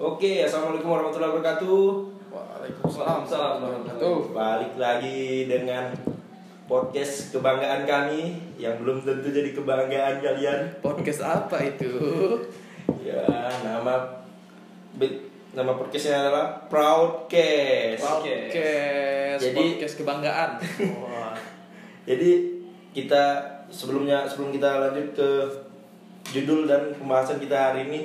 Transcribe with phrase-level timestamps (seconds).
[0.00, 1.84] Oke, assalamualaikum warahmatullahi wabarakatuh.
[2.32, 4.16] Waalaikumsalam warahmatullahi wabarakatuh.
[4.32, 5.92] Balik lagi dengan
[6.64, 10.80] podcast kebanggaan kami yang belum tentu jadi kebanggaan kalian.
[10.80, 11.92] Podcast apa itu?
[13.04, 14.24] Ya, nama
[15.52, 18.00] nama podcastnya adalah Proudcast.
[18.00, 19.40] Podcast.
[19.44, 20.50] Jadi- podcast kebanggaan.
[22.08, 22.56] Jadi
[22.96, 23.36] kita
[23.68, 25.28] sebelumnya sebelum kita lanjut ke
[26.26, 28.00] judul dan pembahasan kita hari ini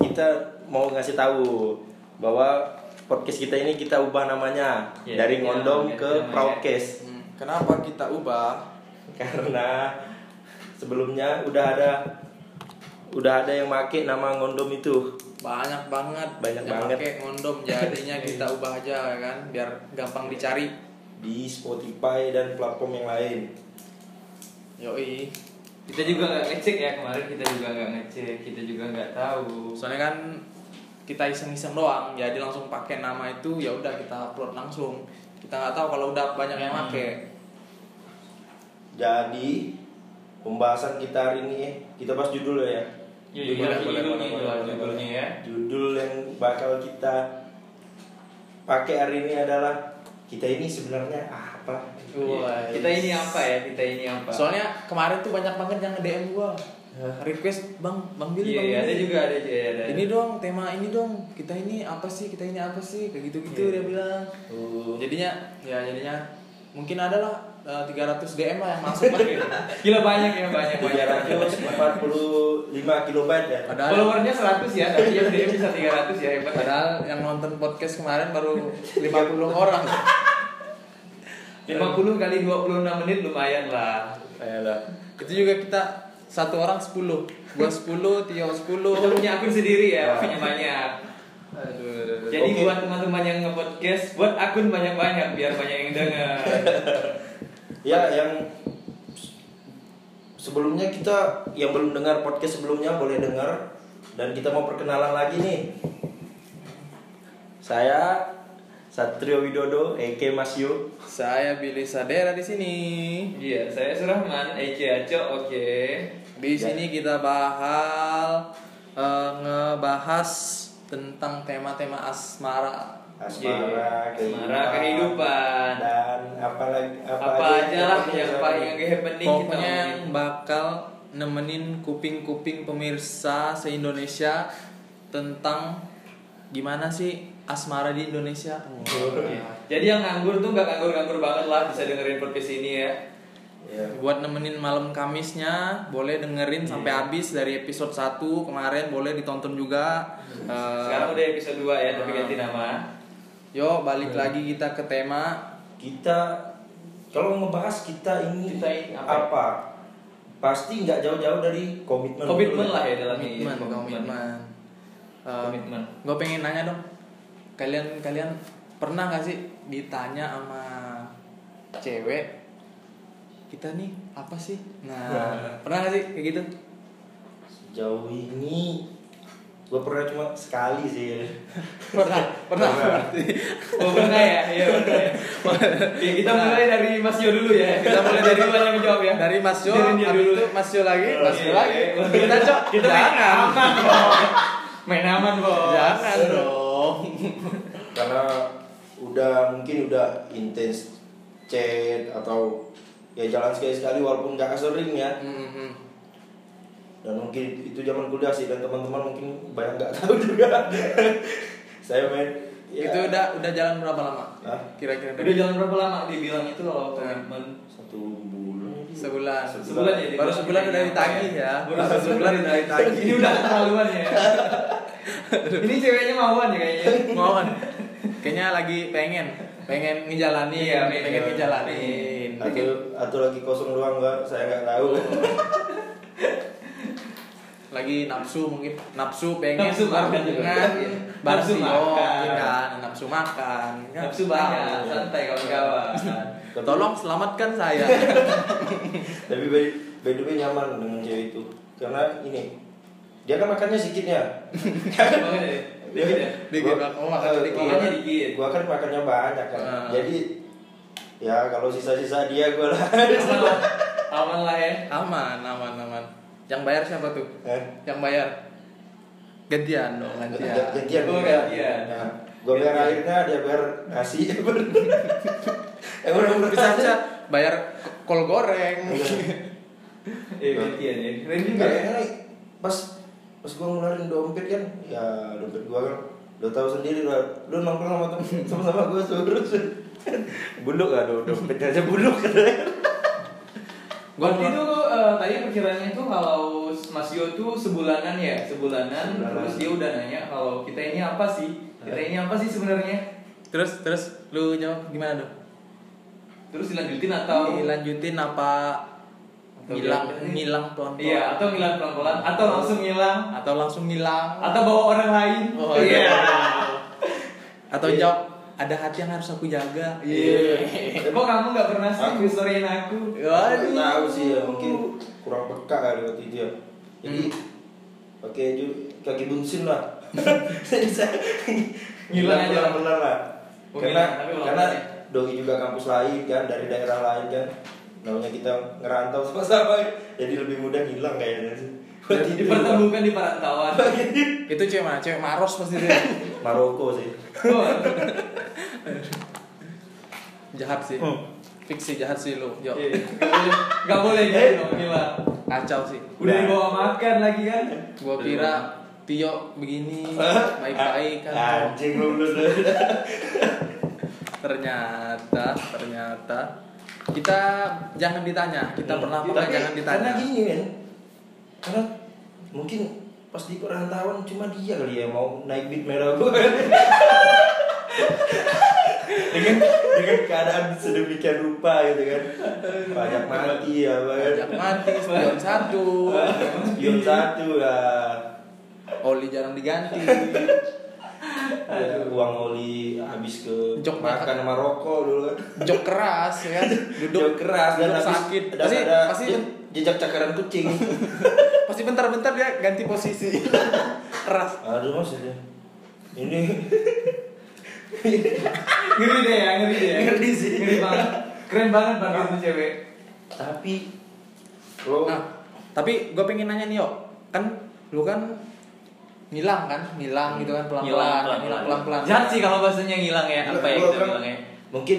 [0.00, 0.26] kita
[0.66, 1.76] mau ngasih tahu
[2.16, 2.64] bahwa
[3.04, 6.30] podcast kita ini kita ubah namanya Ya, dari ya, ngondom ganti ke namanya.
[6.30, 8.70] Proudcast Hmm, Kenapa kita ubah?
[9.12, 9.92] karena
[10.74, 11.90] sebelumnya udah ada
[13.12, 16.30] udah ada yang make nama ngondom itu Banyak banget.
[16.38, 16.96] Banyak yang banget.
[16.96, 20.70] pakai ngondom jadinya kita ubah aja ya kan biar gampang dicari.
[21.18, 23.38] di Spotify dan platform yang lain.
[24.76, 25.30] Yoi.
[25.82, 29.74] Kita juga nggak ngecek ya kemarin kita juga nggak ngecek, kita juga nggak tahu.
[29.74, 30.14] Soalnya kan
[31.02, 35.02] kita iseng-iseng doang, jadi langsung pakai nama itu ya udah kita upload langsung.
[35.36, 36.86] Kita nggak tahu kalau udah banyak yang Hmm.
[36.86, 37.08] pakai.
[38.94, 39.74] Jadi
[40.40, 41.60] pembahasan kita hari ini
[41.96, 42.82] kita bahas judul ya.
[43.32, 45.16] Ya, Judul- ya, boleh, judulnya, boleh, boleh, boleh, judulnya boleh.
[45.16, 45.26] ya.
[45.42, 47.14] Judul yang bakal kita
[48.62, 49.74] pakai hari ini adalah
[50.28, 51.26] kita ini sebenarnya
[51.62, 51.78] apa?
[52.12, 53.58] Wah, Kita ini apa ya?
[53.64, 54.28] Kita ini apa?
[54.28, 56.52] Soalnya kemarin tuh banyak banget yang nge-DM gua.
[57.24, 59.82] Request, "Bang, Bang Billy, Iya, Bang iya, ada Billy." juga ada juga ada.
[59.88, 61.10] Ini dong, tema ini dong.
[61.32, 62.28] Kita ini apa sih?
[62.28, 63.08] Kita ini apa sih?
[63.08, 63.72] Kayak gitu-gitu Iya.
[63.72, 64.22] dia bilang.
[64.52, 65.30] Oh, Jadinya
[65.62, 66.20] ya jadinya
[66.72, 69.20] mungkin ada lah eh, 300 DM lah yang masuk lah.
[69.86, 71.06] Gila banyak ya banyak banyak.
[71.32, 73.60] 345 kilobyte ya.
[73.64, 76.52] Padahal Followernya 100 ya, tapi yang dia bisa 300 ya hebat.
[76.52, 79.84] padahal yang nonton podcast kemarin baru 50 orang.
[81.78, 84.12] 50 kali 26 menit lumayan lah.
[84.42, 84.78] Ayolah.
[85.16, 85.82] Itu juga kita
[86.26, 87.28] satu orang 10.
[87.54, 88.96] Gua 10, Tio 10.
[88.96, 90.20] Kita punya akun sendiri ya, Wah.
[90.24, 90.88] punya banyak.
[91.52, 92.32] Aduh.
[92.32, 92.60] Jadi Oke.
[92.64, 96.38] buat teman-teman yang nge-podcast, buat akun banyak-banyak biar banyak yang denger.
[97.82, 98.46] Ya, yang
[100.38, 103.74] sebelumnya kita yang belum dengar podcast sebelumnya boleh dengar
[104.14, 105.60] dan kita mau perkenalan lagi nih.
[107.58, 108.22] Saya
[108.92, 110.92] Satrio Widodo, Eke Mas Yu.
[111.00, 112.74] Saya Billy Sadera di sini.
[113.40, 115.72] Iya, saya Surahman, Ece Aco, oke.
[116.36, 118.52] Di sini kita bakal
[118.92, 120.28] eh, ngebahas
[120.84, 123.00] tentang tema-tema asmara.
[123.16, 125.72] Asmara, Iya, asmara, kehidupan.
[125.80, 130.12] dan apa lagi Apa, aja lah yang paling yang happening kita Pokoknya yang ngomongin.
[130.12, 130.66] bakal
[131.16, 134.52] nemenin kuping-kuping pemirsa se-Indonesia
[135.08, 135.80] tentang
[136.52, 138.56] gimana sih asmara di Indonesia.
[138.84, 139.42] Iya.
[139.68, 142.92] Jadi yang nganggur tuh nggak nganggur-nganggur banget lah bisa dengerin podcast ini ya.
[143.64, 143.86] Ya.
[143.96, 145.54] Buat nemenin malam Kamisnya,
[145.88, 146.98] boleh dengerin sampai Iya.
[147.00, 150.18] habis dari episode 1 kemarin boleh ditonton juga.
[150.28, 152.16] Eh, Sekarang udah episode 2 ya, tapi Ah.
[152.18, 152.68] ganti nama.
[153.52, 155.36] Yo, balik lagi kita ke tema
[155.76, 156.38] Kita
[157.08, 159.26] kalau ngebahas kita ini Kita ini apa?
[159.26, 159.46] apa?
[160.38, 162.22] Pasti nggak jauh-jauh dari komitmen.
[162.22, 163.42] Komitmen lah ya dalam ini.
[163.42, 164.34] komitmen, komitmen.
[165.22, 165.82] Eh, Komitmen.
[166.02, 166.80] gue pengen nanya dong,
[167.54, 168.30] kalian kalian
[168.76, 169.36] pernah gak sih
[169.66, 170.64] ditanya sama
[171.74, 172.42] cewek
[173.46, 174.56] kita nih apa sih?
[174.82, 176.40] Nah, pernah gak sih kayak gitu?
[177.46, 178.88] Sejauh ini
[179.68, 181.24] gue pernah cuma sekali sih.
[181.96, 182.68] Pernah, pernah.
[182.68, 183.04] Pernah.
[183.80, 185.12] Oh benar ya, iya benar ya.
[185.44, 187.80] Oke, kita mulai dari Mas Yo dulu ya.
[187.80, 189.14] Kita mulai dari dulu yang menjawab ya.
[189.16, 190.32] Dari Mas Dari habis dulu.
[190.36, 191.72] itu Mas Jo lagi, Mas Jo Iya, lagi.
[191.72, 192.04] iya.
[192.04, 194.16] Kita cok, Kita main jangan, aman, bos.
[194.84, 195.72] Main aman, bos.
[195.72, 196.61] jangan dong.
[197.96, 198.22] Karena
[198.98, 201.00] udah mungkin udah intens
[201.46, 202.70] chat atau
[203.12, 205.20] ya jalan sekali-sekali walaupun nggak sering ya.
[205.20, 205.72] Hmm,
[207.02, 210.70] Dan mungkin itu zaman kuliah sih dan teman-teman mungkin banyak nggak tahu juga.
[211.82, 212.30] Saya main
[212.70, 214.24] ya, Itu udah udah jalan berapa lama?
[214.46, 214.60] Hah?
[214.78, 217.58] Kira-kira Udah jalan berapa lama dibilang itu kalau komitmen?
[217.66, 218.00] satu
[218.30, 218.86] bulan.
[218.94, 219.42] Sebulan.
[219.50, 220.06] Sebulan ya.
[220.14, 221.52] Baru sebulan udah ditagih ya.
[221.66, 222.96] Baru sebulan udah ditagih.
[223.02, 224.04] Ini udah keterlaluan ya.
[225.66, 227.12] Ini ceweknya mauan ya kayaknya.
[227.12, 227.46] Mohon.
[228.22, 229.26] Kayaknya lagi pengen,
[229.64, 232.30] pengen ngejalanin, Iya, pengen ngejalanin.
[232.38, 232.38] ngejalanin.
[232.38, 234.22] Atau atau lagi kosong doang nggak?
[234.22, 234.88] Saya nggak tahu.
[237.72, 240.44] Lagi nafsu mungkin, nafsu pengen Nafsu makan juga.
[240.44, 240.90] dengan Iya.
[241.24, 242.36] Nafsu makan, makan.
[242.36, 242.68] kan?
[242.84, 243.70] Nafsu makan.
[243.88, 244.02] kan?
[244.04, 245.92] Nafsu banyak, santai kawan-kawan.
[246.52, 247.88] Tolong selamatkan saya.
[249.32, 249.64] Tapi by,
[250.04, 251.40] by the way nyaman dengan cewek itu
[251.80, 252.60] karena ini
[253.22, 254.22] dia kan makannya sedikit ya.
[255.92, 256.30] Dikit ya.
[256.48, 257.60] Dikit, Gua- oh, makan eh, sedikit.
[257.60, 258.30] Makannya dikit.
[258.34, 259.60] Gua kan makannya banyak kan.
[259.60, 259.88] Ah.
[259.92, 260.16] Jadi
[261.22, 262.80] ya kalau sisa-sisa dia gua lah.
[262.90, 263.58] Aman lah.
[264.12, 264.72] Aman lah ya.
[264.88, 266.04] aman, aman, aman.
[266.48, 267.26] Yang bayar siapa tuh?
[267.44, 267.62] Eh?
[267.84, 268.28] Yang bayar
[269.52, 270.54] gantian dong, gantian.
[270.56, 271.04] Gantian, gantian.
[271.12, 271.80] Oh, gantian.
[271.92, 272.08] Nah,
[272.42, 274.28] gua bayar airnya, dia bayar nasi.
[276.08, 276.94] Emang udah Bisa bisa
[277.28, 277.54] bayar
[278.08, 278.96] kol goreng.
[280.42, 281.10] Eh, gantian ya.
[281.22, 282.00] Keren juga ya.
[282.62, 283.01] pas
[283.42, 285.02] pas gua ngeluarin dompet kan, ya
[285.42, 285.98] dompet gua kan
[286.42, 289.42] lo tahu sendiri lah, lu nongkrong sama temen sama sama gua suruh
[290.66, 292.16] buluk gak do dompet aja buluk
[294.12, 299.40] Gua Waktu itu eh, tadi perkiraannya itu kalau Mas Yo tuh sebulanan ya, sebulanan, Sebulanan.
[299.40, 301.48] terus dia udah nanya kalau kita ini apa sih?
[301.80, 302.98] Kita ini apa sih sebenarnya?
[303.48, 305.32] Terus terus lu jawab gimana dong?
[306.52, 308.52] Terus dilanjutin atau Dilanjutin apa
[309.62, 311.00] Atau ngilang dia- ngilang pelan pelan?
[311.00, 314.26] Iya, atau ngilang pelan-pelan atau langsung ngilang Atau langsung ngilang?
[314.40, 315.42] atau bawa orang lain.
[315.54, 316.10] Oh, Iya.
[317.68, 317.98] Atau Iya.
[318.00, 318.18] jawab
[318.54, 319.96] ada hati yang harus aku jaga.
[320.02, 320.60] Iya.
[321.08, 323.16] Kok kamu nggak pernah sih Aku- storyin aku?
[323.16, 324.72] Gak tahu sih ya mungkin
[325.20, 326.48] kurang peka kali waktu itu ya.
[327.00, 327.22] Jadi
[328.20, 329.82] pakai ju- kaki bunsin lah.
[332.12, 332.70] Ngilang aja.
[332.72, 333.16] benar lah.
[333.72, 334.80] Oh, karena ngilang, tapi pelan-pelan karena ya?
[335.08, 337.46] doi juga kampus lain kan dari daerah lain kan.
[338.02, 338.52] Namanya kita
[338.82, 339.78] ngerantau sama-sama
[340.18, 341.70] jadi lebih mudah hilang kayaknya sih.
[342.02, 343.78] Dipertemukan di perantauan.
[344.50, 344.98] Itu cewek mana?
[344.98, 345.94] Cewek Maros pasti dia.
[346.44, 347.14] Maroko sih.
[347.46, 347.62] Oh,
[350.58, 350.98] jahat sih.
[350.98, 351.30] Hmm.
[351.62, 352.50] Fix sih jahat sih lu.
[352.58, 352.74] Yo.
[352.74, 352.98] iya.
[353.86, 355.04] Nggak boleh, nggak boleh gitu gila.
[355.46, 356.02] Kacau sih.
[356.18, 357.64] Udah dibawa makan lagi kan?
[358.02, 358.54] Gua kira
[359.06, 360.18] Tio begini
[360.58, 361.34] baik-baik kan.
[361.70, 362.26] Anjing lu lu.
[362.34, 362.46] lu.
[364.42, 366.38] Ternyata ternyata
[367.10, 367.40] kita
[367.98, 369.02] jangan ditanya, kita Hmm.
[369.02, 369.98] pernah apa jangan ditanya.
[370.06, 370.62] Karena gini men,
[371.58, 371.82] karena
[372.54, 372.80] mungkin
[373.32, 376.30] pas di perantauan cuma dia kali ya mau naik beat merah gue.
[379.32, 379.56] dengan
[380.00, 382.22] dengan keadaan sedemikian rupa gitu kan
[382.92, 386.12] banyak mati ya Banyak kan mati, spion satu,
[386.72, 387.76] spion satu ya
[389.02, 390.00] oli jarang diganti.
[391.64, 396.68] Ya, uang oli habis ke Jok makan sama rokok dulu kan Jok keras ya kan,
[396.98, 398.44] duduk Jok keras dan sakit.
[398.52, 400.66] ada, Pasti ada pasti je- jejak cakaran kucing
[401.68, 403.38] pasti bentar-bentar dia ganti posisi.
[404.26, 404.60] keras.
[404.62, 405.32] aduh maksudnya
[406.12, 406.50] ini
[408.92, 409.98] Ngeri deh ya, ngeri deh ya.
[410.02, 410.52] Ngeri sih.
[410.58, 411.08] Ngeri banget.
[411.46, 412.72] Keren banget banget tuh cewek.
[413.30, 413.74] tapi
[414.82, 415.22] lo Nah,
[415.72, 416.88] tapi gue pengen nanya nih yo,
[417.28, 417.48] kan
[417.88, 418.20] lu kan
[419.32, 422.00] ngilang kan, ngilang gitu kan pelan-pelan, ngilang pelan-pelan.
[422.04, 424.36] Jahat sih kalau bahasanya ngilang ya, apa ya kita kan bilang ya.
[424.68, 424.98] mungkin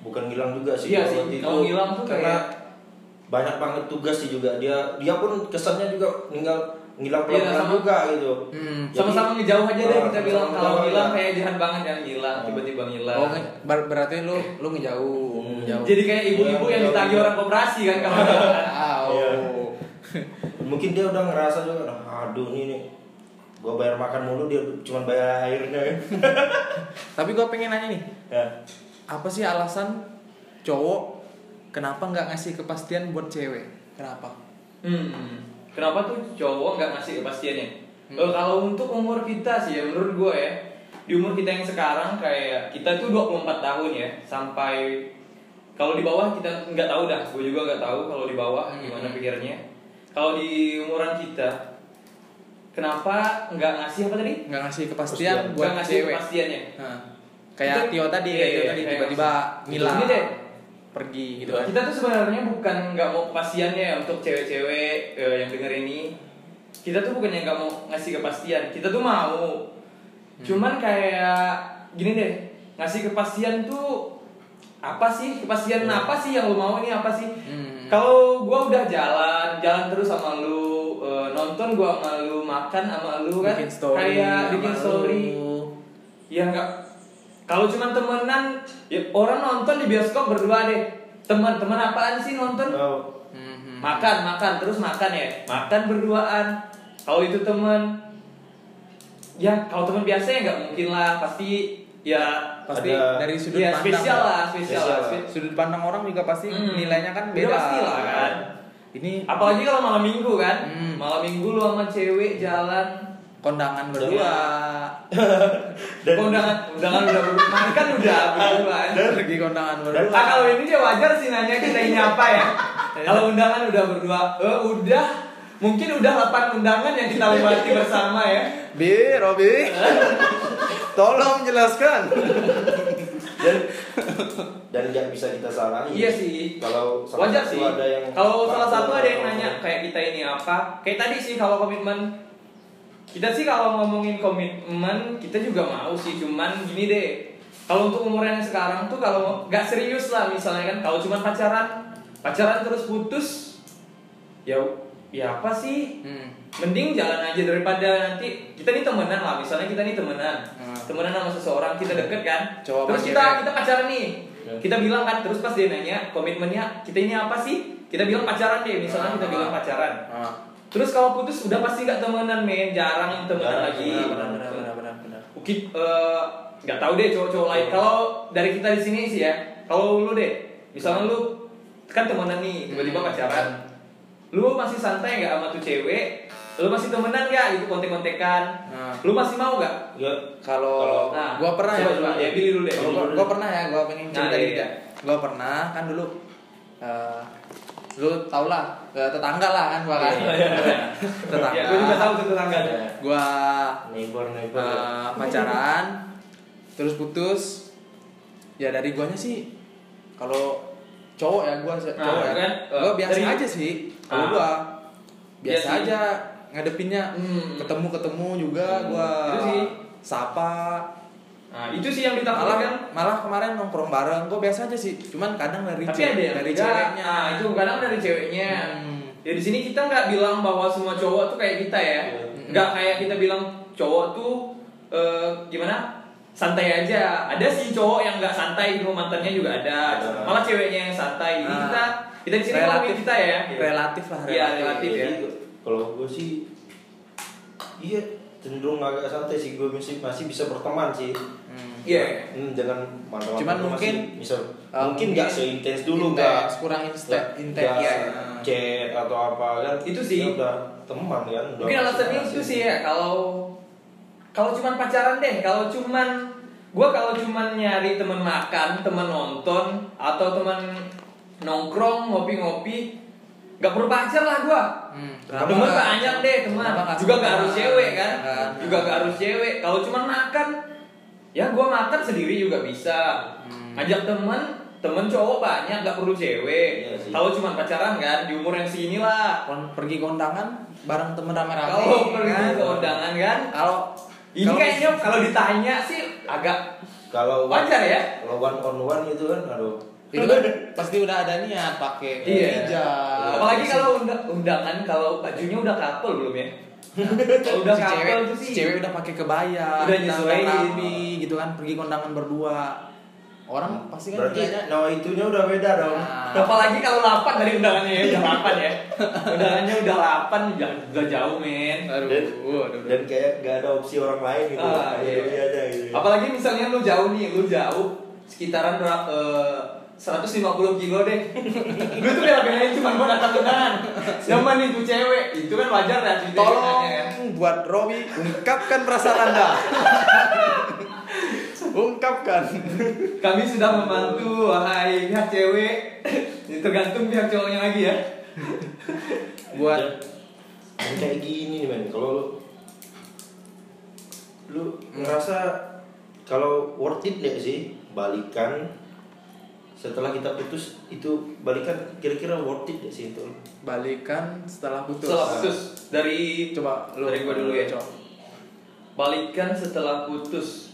[0.00, 2.48] bukan ngilang juga sih Iya kalau sih, waktu kalau ngilang tuh karena kayak-
[3.30, 6.58] banyak banget tugas sih juga dia dia pun kesannya juga ninggal
[6.96, 11.08] ngilang Iya, pelan-pelan juga gitu Hmm, Sama-sama ngejauh aja deh kita bilang kalau ngejauh ngilang
[11.12, 13.16] kayak jahat banget kan ngilang, tiba-tiba ngilang.
[13.16, 13.28] Oh,
[13.68, 15.54] ber- berarti lu lu ngejauh, Hmm.
[15.62, 15.84] ngejauh.
[15.86, 17.98] Jadi kayak ibu-ibu Iya, yang ditagih orang koperasi kan.
[18.80, 19.06] Wow.
[19.12, 19.30] Iya.
[20.60, 22.80] mungkin dia udah ngerasa juga "Nah, aduh ini nih
[23.60, 25.80] gua bayar makan mulu dia cuma bayar airnya
[27.16, 28.02] Tapi gue pengen nanya nih,
[28.32, 28.44] ya
[29.06, 30.00] apa sih alasan
[30.62, 31.22] cowok
[31.70, 33.66] kenapa nggak ngasih kepastian buat cewek?
[33.94, 34.32] Kenapa?
[34.82, 35.44] Hmm.
[35.70, 37.68] Kenapa tuh cowok nggak ngasih kepastiannya?
[38.10, 38.16] Hmm.
[38.16, 40.52] Kalau untuk umur kita sih ya menurut gue ya
[41.06, 45.06] di umur kita yang sekarang kayak kita tuh 24 tahun ya sampai
[45.74, 48.82] kalau di bawah kita nggak tahu dah gue juga nggak tahu kalau di bawah Hmm.
[48.86, 49.58] gimana pikirnya
[50.14, 51.69] kalau di umuran kita
[52.80, 53.16] kenapa
[53.50, 55.36] nggak ngasih apa tadi Nggak ngasih kepastian Kepastian.
[55.52, 56.08] buat nggak ngasih cewek?
[56.10, 56.96] kepastiannya Nah,
[57.52, 59.30] kayak Itu- Tio tadi, iya, kayak Tio iya, tadi tiba-tiba
[59.66, 60.24] ngilang, deh.
[60.90, 61.64] pergi gitu kan?
[61.66, 66.00] Kita tuh sebenarnya bukan nggak mau kepastiannya ya untuk cewek-cewek eh, yang denger ini.
[66.72, 69.68] Kita tuh bukannya nggak mau ngasih kepastian, kita tuh mau.
[70.40, 71.60] Cuman kayak
[71.92, 72.32] gini deh,
[72.74, 74.16] ngasih kepastian tuh
[74.80, 75.44] apa sih?
[75.44, 77.28] Kepastian apa sih yang lu mau ini apa sih?
[77.28, 77.84] Hmm.
[77.86, 83.24] Kalau gua udah jalan, jalan terus sama lu, eh, nonton gua sama lu, makan sama
[83.24, 85.22] lu kan, bikin story, kayak bikin story.
[85.32, 85.74] lu.
[86.28, 86.68] Ya enggak.
[87.42, 90.86] Kalau cuma temenan, ya orang nonton di bioskop berdua deh.
[91.22, 92.70] Teman-teman apaan sih nonton?
[92.72, 93.78] oh, Hmm.
[93.80, 95.26] Makan, makan, terus makan ya.
[95.46, 96.46] Makan berduaan.
[97.00, 97.96] Kalau itu teman,
[99.36, 101.16] ya kalau teman biasa ya nggak mungkin lah.
[101.18, 101.50] Pasti
[102.00, 102.24] ya
[102.64, 105.26] pasti Ada- dari sudut ya pandang spesial lah, spesial, Spesial lah.
[105.26, 106.74] sudut pandang orang juga pasti Hmm.
[106.74, 108.32] nilainya kan beda pasti lah kan.
[108.92, 110.56] Ini Apalagi kalau malam minggu kan.
[110.66, 110.94] Hmm.
[110.96, 112.88] Malam minggu lu sama cewek jalan.
[113.40, 114.36] kondangan berdua
[116.04, 117.72] Dan- undangan, undangan udah berdua.
[117.72, 118.88] kan udah berduaan.
[119.16, 122.44] pergi kondangan berdua Ah kalau ini dia wajar sih nanya kita ini apa ya.
[123.08, 125.06] kalau undangan udah berdua, eh udah
[125.56, 128.42] mungkin udah 8 undangan yang kita lewati bersama ya.
[128.70, 129.72] Bi Robi
[130.92, 132.12] tolong jelaskan
[133.40, 133.56] dan
[134.70, 136.56] dan nggak bisa kita salahin Iya sih.
[136.56, 137.62] kalau salah Wajar satu sih.
[137.62, 140.78] ada yang Kalau salah satu ada yang nanya kayak kita ini apa?
[140.80, 142.14] Kayak tadi sih kalau komitmen
[143.06, 147.08] kita sih kalau ngomongin komitmen kita juga mau sih cuman gini deh
[147.66, 151.90] kalau untuk umur yang sekarang tuh kalau nggak serius lah misalnya kan kalau cuma pacaran
[152.22, 153.58] pacaran terus putus
[154.42, 154.62] ya
[155.10, 156.26] ya apa sih Hmm.
[156.60, 160.74] mending jalan aja daripada nanti kita nih temenan lah misalnya kita nih temenan Hmm.
[160.80, 163.36] temenan sama seseorang kita deket kan Cowok terus kita cewek.
[163.38, 164.06] kita pacaran nih
[164.40, 164.52] Ya.
[164.58, 168.62] kita bilang kan terus pas dia nanya komitmennya kita ini apa sih kita bilang pacaran
[168.62, 169.32] deh misalnya kita Ah.
[169.32, 170.32] bilang pacaran Ah.
[170.66, 174.50] terus kalau putus udah pasti nggak temenan men jarang yang temenan Jarang, lagi Benar benar
[174.50, 175.20] benar benar benar.
[175.32, 176.22] Ukit eh,
[176.60, 177.98] nggak tahu deh cowok-cowok lain kalau
[178.30, 180.32] dari kita di sini sih ya kalau lu deh
[180.70, 181.18] misalnya lu
[181.86, 183.08] kan temenan nih tiba-tiba Hmm.
[183.08, 183.46] pacaran
[184.30, 188.94] lu masih santai nggak sama tuh cewek lu masih temenan nggak gitu kontek-kontekan Nah.
[189.00, 191.96] lu masih mau nggak ya Kalau Nah, gua pernah coba, ya.
[191.96, 192.10] coba.
[192.16, 192.74] Ya, pilih dulu deh.
[192.76, 194.62] Gua, gua pernah ya, gua pengen Nah, cerita iya, dikit iya.
[194.62, 194.68] ya.
[195.00, 196.04] Gua pernah kan dulu
[196.80, 197.20] eh
[197.98, 200.14] lu tau lah tetangga lah kan gua kan.
[201.30, 201.52] tetangga.
[201.52, 202.78] ya gue juga tahu tuh tetangga Ya.
[202.98, 203.24] Gua
[203.90, 205.84] neighbor neighbor eh, pacaran
[206.72, 207.42] terus putus.
[208.56, 209.50] Ya dari guanya sih
[210.14, 210.69] kalau
[211.20, 212.32] cowok ya gua se- Nah, cowok ya.
[212.34, 213.72] kan, eh, Gua biasa dari- aja sih.
[214.02, 214.30] Kalau Ah.
[214.30, 214.48] gua
[215.38, 215.78] Iya biasa sih.
[215.84, 215.98] aja
[216.50, 217.54] ngadepinnya Hmm.
[217.56, 219.62] ketemu-ketemu juga gua Itu sih.
[220.00, 220.82] sapa
[221.50, 225.34] nah itu sih yang malah ditakutkan malah kemarin nongkrong bareng gue biasa aja sih cuman
[225.34, 229.02] kadang dari tapi cewek- ada yang dari ceweknya nah itu kadang dari ceweknya Hmm.
[229.20, 232.22] ya di sini kita nggak bilang bahwa semua cowok tuh kayak kita ya Iya.
[232.48, 234.34] nggak kayak kita bilang cowok tuh
[234.88, 235.99] eh, gimana
[236.32, 237.26] santai aja.
[237.28, 239.98] Ada sih cowok yang nggak santai gitu mantannya juga ada.
[240.22, 241.40] Malah ceweknya yang santai.
[241.40, 241.82] Jadi Nah, kita
[242.20, 242.92] kita di sini relatif.
[243.00, 243.38] kita ya.
[243.50, 244.90] Relatif lah Iya, relatif.
[244.90, 245.06] ya.
[245.06, 245.14] Jadi,
[245.60, 246.30] kalau gue sih
[247.80, 248.00] iya
[248.40, 249.56] cenderung agak santai sih.
[249.56, 251.12] Gue masih masih bisa berteman sih.
[251.12, 251.82] Hmm.
[251.82, 252.30] iya.
[252.30, 252.78] Hmm, dengan
[253.10, 254.38] mantan Cuman mungkin, bisa
[254.70, 257.94] uh, mungkin nggak seintens dulu intens, nggak kurang nggak- intens, nggak iya,
[258.40, 259.48] chat atau apa.
[259.60, 260.22] Kan Itu sih.
[260.22, 260.54] ya udah
[260.86, 263.46] teman kan udah mungkin alasannya itu sih ya kalau
[264.30, 266.30] kalau cuman pacaran deh kalau cuman
[266.70, 270.60] gua kalau cuman nyari temen makan temen nonton atau temen
[271.42, 273.00] nongkrong ngopi-ngopi
[273.60, 274.62] nggak perlu pacar lah gua.
[274.96, 276.72] Hmm, temen banyak deh teman.
[276.96, 278.14] Juga gak harus cewek kan?
[278.24, 278.48] Kan.
[278.56, 279.60] juga gak harus cewek.
[279.60, 280.48] Kalau cuman makan
[281.36, 283.28] ya gua makan sendiri juga bisa.
[283.44, 283.76] Hmm.
[283.76, 284.40] ajak temen
[284.80, 286.88] temen cowok banyak gak perlu cewek.
[286.88, 287.12] Iya sih.
[287.12, 289.44] kalau cuman pacaran kan di umur yang segini lah.
[289.44, 292.56] Kon- pergi kondangan bareng temen rame-rame kalau pergi kan?
[292.56, 293.38] ke undangan kan?
[293.52, 293.78] Kalau
[294.32, 298.22] ini kayaknya kalau ditanya sih agak kalau wajar ya.
[298.22, 299.74] kalau one on one itu kan aduh.
[300.10, 302.66] Itu kan pasti udah ada niat pakai Iya.
[302.66, 303.38] hijab.
[303.38, 306.46] Apalagi kalau unda- undangan kalau bajunya udah couple belum ya?
[306.90, 311.18] Kalau udah si cewek couple tuh si sih cewek udah pakai kebaya Udah nyesuaiin.
[311.18, 312.89] gitu kan pergi kondangan berdua
[313.50, 315.98] orang pasti kan berarti nilainya- no itunya udah beda dong
[316.30, 318.72] Nah, apalagi kalau 8 dari undangannya ya udah 8 ya
[319.34, 319.96] undangannya udah
[320.30, 322.80] 8 udah, udah jauh men aduh, dan, aduh, aduh.
[322.86, 325.14] dan kayak gak ada opsi orang lain gitu Ah, iya.
[325.20, 327.86] dia aja gitu apalagi misalnya lu jauh nih lu jauh
[328.24, 329.58] sekitaran berapa eh,
[329.96, 330.40] 150
[330.78, 331.20] kilo deh
[332.00, 333.74] lu tuh bela-belain cuma mau datang undangan
[334.22, 337.36] zaman itu cewek itu kan wajar lah cerita Tolong ceritanya kan.
[337.36, 339.48] buat Robi ungkapkan perasaan Anda.
[341.70, 342.42] ungkapkan.
[343.22, 345.74] Kami sudah membantu wahai pihak cewek.
[346.60, 347.94] Tergantung pihak cowoknya lagi ya.
[349.58, 350.02] Buat
[350.80, 352.24] kayak gini nih men kalau lu
[354.50, 355.52] lu ngerasa
[356.24, 358.66] kalau worth it gak sih balikan
[359.76, 363.22] setelah kita putus itu balikan kira-kira worth it gak sih itu
[363.62, 365.12] balikan setelah putus.
[365.12, 365.58] Setelah putus
[365.92, 367.66] dari Coba lu dari gua dulu ya.
[367.70, 367.86] Coba.
[368.96, 370.69] Balikan setelah putus.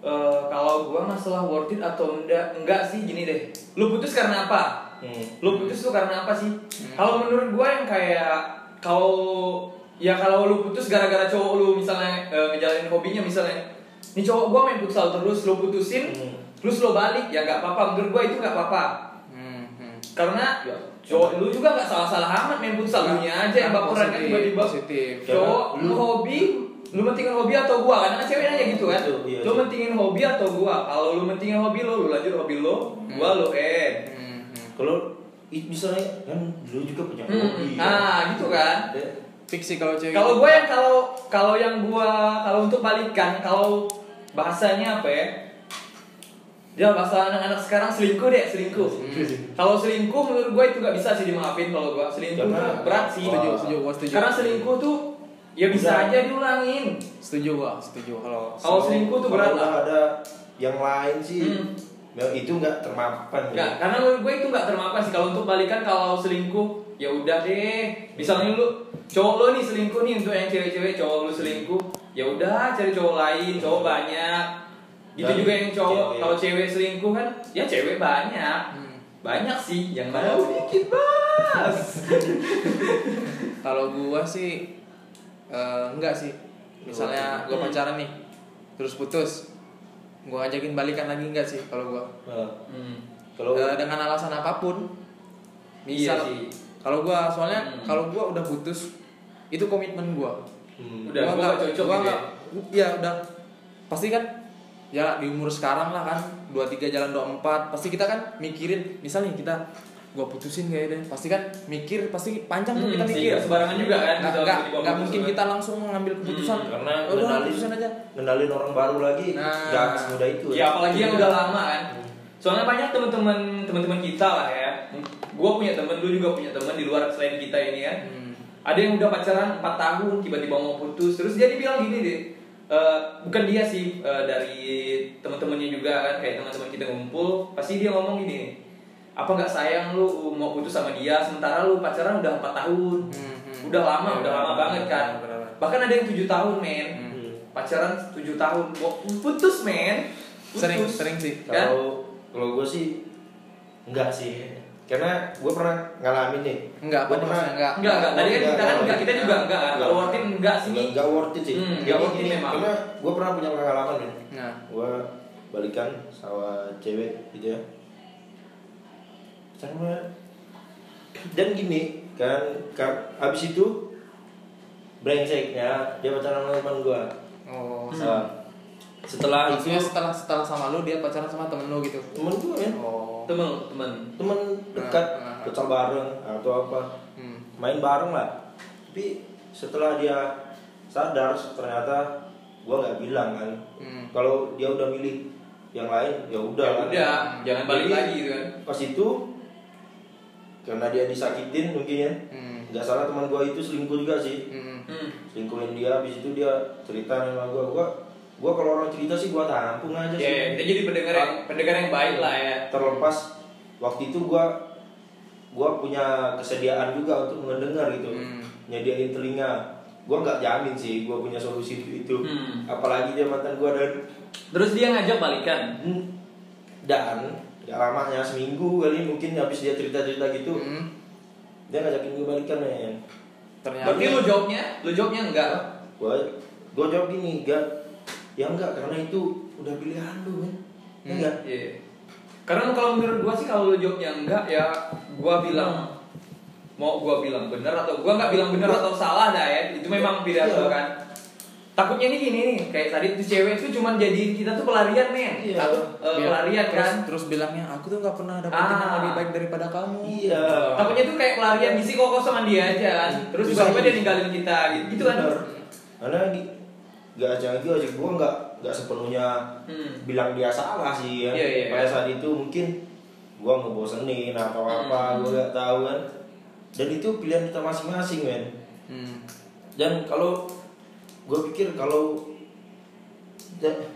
[0.00, 3.40] Eh, kalau gua masalah worth it atau enggak enggak sih gini deh.
[3.74, 4.62] Lu putus karena apa?
[4.98, 5.40] hmm.
[5.40, 6.48] Lu putus tuh karena apa sih?
[6.90, 8.40] Kalau menurut gua yang kayak
[8.80, 13.60] kalau ya kalau lu putus gara-gara cowok lu misalnya eh, ngejalanin hobinya misalnya
[14.10, 16.32] ini cowok gua main futsal terus lu putusin Hmm.
[16.56, 18.84] terus lu balik ya nggak apa-apa menurut gua itu nggak apa-apa
[19.28, 19.96] Hmm, hmm.
[20.12, 24.08] karena ya, cowok lu juga nggak salah-salah amat main futsal lu nya aja yang baperan
[24.08, 24.64] kan tiba-tiba
[25.26, 26.40] cowok lu- hobi
[26.90, 29.58] lu mentingin hobi atau gua karena kan cewek nanya gitu kan iya lu sih.
[29.58, 32.74] mentingin hobi atau gua kalau lu mentingin hobi lu lu lanjut hobi lu
[33.08, 34.66] gua lu eh Hmm, hmm.
[34.74, 34.96] kalau
[35.48, 37.76] i- misalnya kan dulu juga punya Hmm, hobi ya.
[37.76, 38.76] nah, gitu kan.
[38.90, 40.10] Dan- Fiksi kalau cewek.
[40.12, 40.94] Kalau gue yang kalau
[41.26, 42.06] kalau yang gua
[42.40, 43.90] kalau untuk balikan kalau
[44.30, 45.26] bahasanya apa ya?
[46.72, 48.86] Dia bahasa anak-anak sekarang selingkuh deh, selingkuh.
[48.86, 49.26] Hmm.
[49.52, 53.06] Kalau selingkuh menurut gue itu gak bisa sih dimaafin kalau gua selingkuh Karena- tuh berat
[53.10, 53.26] sih.
[53.26, 54.12] Setuju, setuju, gua setuju.
[54.12, 54.96] Karena selingkuh tuh
[55.52, 56.02] ya bisa Udah.
[56.06, 56.86] aja diulangin.
[57.18, 59.70] Setuju gua, setuju kalau Kalau selingkuh tuh berat lah.
[59.82, 60.00] ada
[60.56, 61.72] yang lain sih Hmm.
[62.10, 63.50] Memang itu nggak termapan ya.
[63.52, 67.38] Enggak, karena menurut gue itu nggak termakan sih kalau untuk balikan kalau selingkuh ya udah
[67.40, 67.86] deh.
[68.14, 68.66] Misalnya lu
[69.06, 73.14] cowok lo nih selingkuh nih untuk yang cewek-cewek cowok lu selingkuh, ya udah cari cowok
[73.16, 74.44] lain, cowok banyak.
[75.12, 76.18] Gitu Dan juga yang cowok cewek.
[76.18, 78.60] kalau cewek selingkuh kan ya cewek banyak.
[78.74, 78.94] Hmm.
[79.20, 81.78] Banyak sih yang mau dikit bas.
[83.62, 84.79] Kalau gua sih
[85.50, 86.32] eh, enggak sih.
[86.80, 87.64] Misalnya gua Hmm.
[87.66, 88.08] pacaran nih,
[88.74, 89.52] terus putus,
[90.24, 92.04] gua ngajakin balikan lagi enggak sih kalau gua.
[92.24, 92.96] Nah, Hmm.
[93.34, 94.88] kalau Eh, dengan alasan apa pun.
[95.82, 96.40] Iya Misal, sih.
[96.78, 97.84] kalau gua soalnya Hmm.
[97.84, 98.96] kalau gua udah putus,
[99.48, 100.38] itu komitmen gua.
[100.76, 102.20] hmm, Udah, gua nggak cocok gua gitu nggak,
[102.72, 103.14] ya udah.
[103.86, 104.24] Pasti kan
[104.88, 106.18] ya di umur sekarang lah kan
[106.50, 109.54] 23 jalan 24 pasti kita kan mikirin misalnya kita
[110.10, 113.76] gua putusin kayak deh pasti kan mikir pasti panjang tuh Hmm, kita mikir nggak sembarangan
[113.78, 115.28] juga kan, nggak nggak mungkin kan.
[115.28, 119.70] kita langsung mengambil keputusan Hmm, karena oh, udah putusin aja ngenalin orang baru lagi Nah.
[119.70, 121.18] nggak semudah itu Ya apalagi yang Iya.
[121.18, 121.82] udah lama kan.
[122.36, 124.70] Soalnya banyak teman-teman teman-teman kita lah ya.
[125.32, 127.96] Gua punya temen, lu juga punya temen di luar selain kita ini kan.
[128.02, 128.32] Hmm.
[128.62, 131.14] Ada yang udah pacaran 4 tahun tiba-tiba mau putus.
[131.14, 132.20] Terus dia bilang gini deh.
[132.68, 134.62] eh, bukan dia sih eh, dari
[135.18, 138.62] teman-temannya juga kan kayak teman-teman kita ngumpul pasti dia ngomong gini
[139.20, 143.36] apa nggak sayang lu mau putus sama dia sementara lu pacaran udah empat tahun Hmm,
[143.42, 143.68] hmm.
[143.68, 145.52] udah lama Iya, udah lama benar, banget kan benar, benar.
[145.56, 147.32] bahkan ada yang tujuh tahun men Hmm.
[147.50, 148.64] pacaran 7 tahun
[149.18, 149.96] putus men
[150.46, 150.60] putus.
[150.60, 151.68] sering sering sih Kan?
[151.68, 152.86] kalau kalau gue sih
[153.84, 154.54] enggak sih
[154.86, 158.12] karena gue pernah ngalamin nih enggak apa Gua nih pernah enggak Enggak, enggak.
[158.12, 159.60] Tadi kan kita kan enggak, kita juga enggak.
[159.60, 159.72] kan.
[159.76, 160.70] Kalau worth it enggak sih.
[160.72, 161.54] Enggak, enggak worth it sih.
[161.56, 162.52] Hmm, enggak worth it memang.
[162.52, 164.10] Karena gue pernah punya pengalaman nih.
[164.32, 164.90] nah Gue
[165.50, 167.58] balikan sama cewek gitu ya.
[169.60, 169.92] Sama
[171.30, 171.80] dan gini
[172.14, 172.40] kan,
[172.72, 173.92] kan abis itu
[175.00, 177.02] brengseknya dia pacaran sama teman gue.
[177.46, 178.24] oh Nah,
[179.02, 182.56] setelah itu maksudnya setelah setelah sama lu dia pacaran sama temen lu gitu temen gue
[182.58, 183.90] ya, oh Temen, temen.
[184.16, 184.38] temen
[184.72, 185.36] dekat, Nah, nah.
[185.42, 186.80] futsal bareng atau apa.
[187.14, 187.38] hmm.
[187.56, 188.28] main bareng lah
[188.86, 190.16] tapi setelah dia
[190.86, 192.26] sadar ternyata
[192.62, 194.04] gua nggak bilang kan Hmm.
[194.10, 195.32] kalau dia udah milih
[195.70, 196.86] yang lain ya udah Ya kan.
[196.86, 198.44] udah, jangan balik Jadi, lagi gitu kan.
[198.62, 199.06] pas itu
[200.70, 202.62] karena dia disakitin mungkin ya Hmm.
[202.68, 204.78] nggak salah teman gua itu selingkuh juga sih Hmm.
[204.84, 205.08] Hmm.
[205.28, 207.86] selingkuhin dia habis itu dia cerita sama gua gua
[208.38, 211.74] gua kalau orang cerita sih gua tampung aja Ya, sih kita jadi pendengar yang pendengar
[211.76, 212.54] yang baik lah ya.
[212.68, 213.16] terlepas
[213.76, 214.44] waktu itu gua
[215.50, 216.04] gua punya
[216.36, 218.38] kesediaan juga untuk mendengar gitu Hmm.
[218.66, 219.50] nyediain telinga
[220.06, 222.16] gua nggak jamin sih gua punya solusi itu, itu.
[222.16, 222.64] Hmm.
[222.64, 225.74] apalagi dia mantan gua dan Terus dia ngajak balikan.
[225.80, 226.06] Hmm,
[226.80, 227.34] dan
[227.70, 230.90] gak lamanya seminggu kali mungkin habis dia cerita cerita gitu Hmm.
[231.70, 232.98] dia ngajakin gue balikan men
[233.60, 235.52] ternyata Berarti lu jawabnya, lu jawabnya enggak.
[235.94, 236.16] gua
[236.72, 237.62] gua jawab gini gak
[238.34, 239.20] ya enggak karena itu
[239.54, 240.58] udah pilihan lu men ya
[241.00, 241.12] Hmm.
[241.14, 241.78] enggak Iya.
[242.42, 244.66] Karena kalau menurut gua sih kalau lu jawabnya enggak ya
[245.16, 245.94] gua bilang
[246.74, 249.60] mau gua bilang benar atau gua nggak bilang benar atau salah dah ya.
[249.72, 250.56] Itu memang pilihan Iya.
[250.56, 250.86] gua kan.
[251.80, 255.34] Takutnya nih gini nih, kayak tadi tuh cewek tuh cuman jadiin kita tuh pelarian men.
[255.40, 255.56] Iya.
[255.56, 256.94] Takut Biar- pelarian terus, kan.
[257.02, 258.96] terus bilangnya aku tuh nggak pernah dapetin yang Ah.
[258.98, 260.42] lebih baik daripada kamu iya
[260.74, 263.12] Takutnya tuh kayak pelarian ngisi kok sama dia aja kan.
[263.30, 265.16] Terus Bisa tiba-tiba dia ninggalin kita gitu, gitu kan.
[265.98, 266.40] Karena di
[267.12, 269.24] gak aja gitu aja gua nggak nggak sepenuhnya
[269.64, 269.92] Hmm.
[270.04, 271.64] bilang dia salah sih ya Iya, iya.
[271.68, 272.80] pada saat itu mungkin
[273.36, 275.16] gua ngebosenin atau apa Hmm.
[275.18, 275.98] gua nggak tahu kan
[276.70, 278.44] dan itu pilihan kita masing-masing men
[278.86, 279.16] hmm.
[279.74, 280.44] dan kalau
[281.30, 282.18] gue pikir kalau
[283.56, 283.86] da-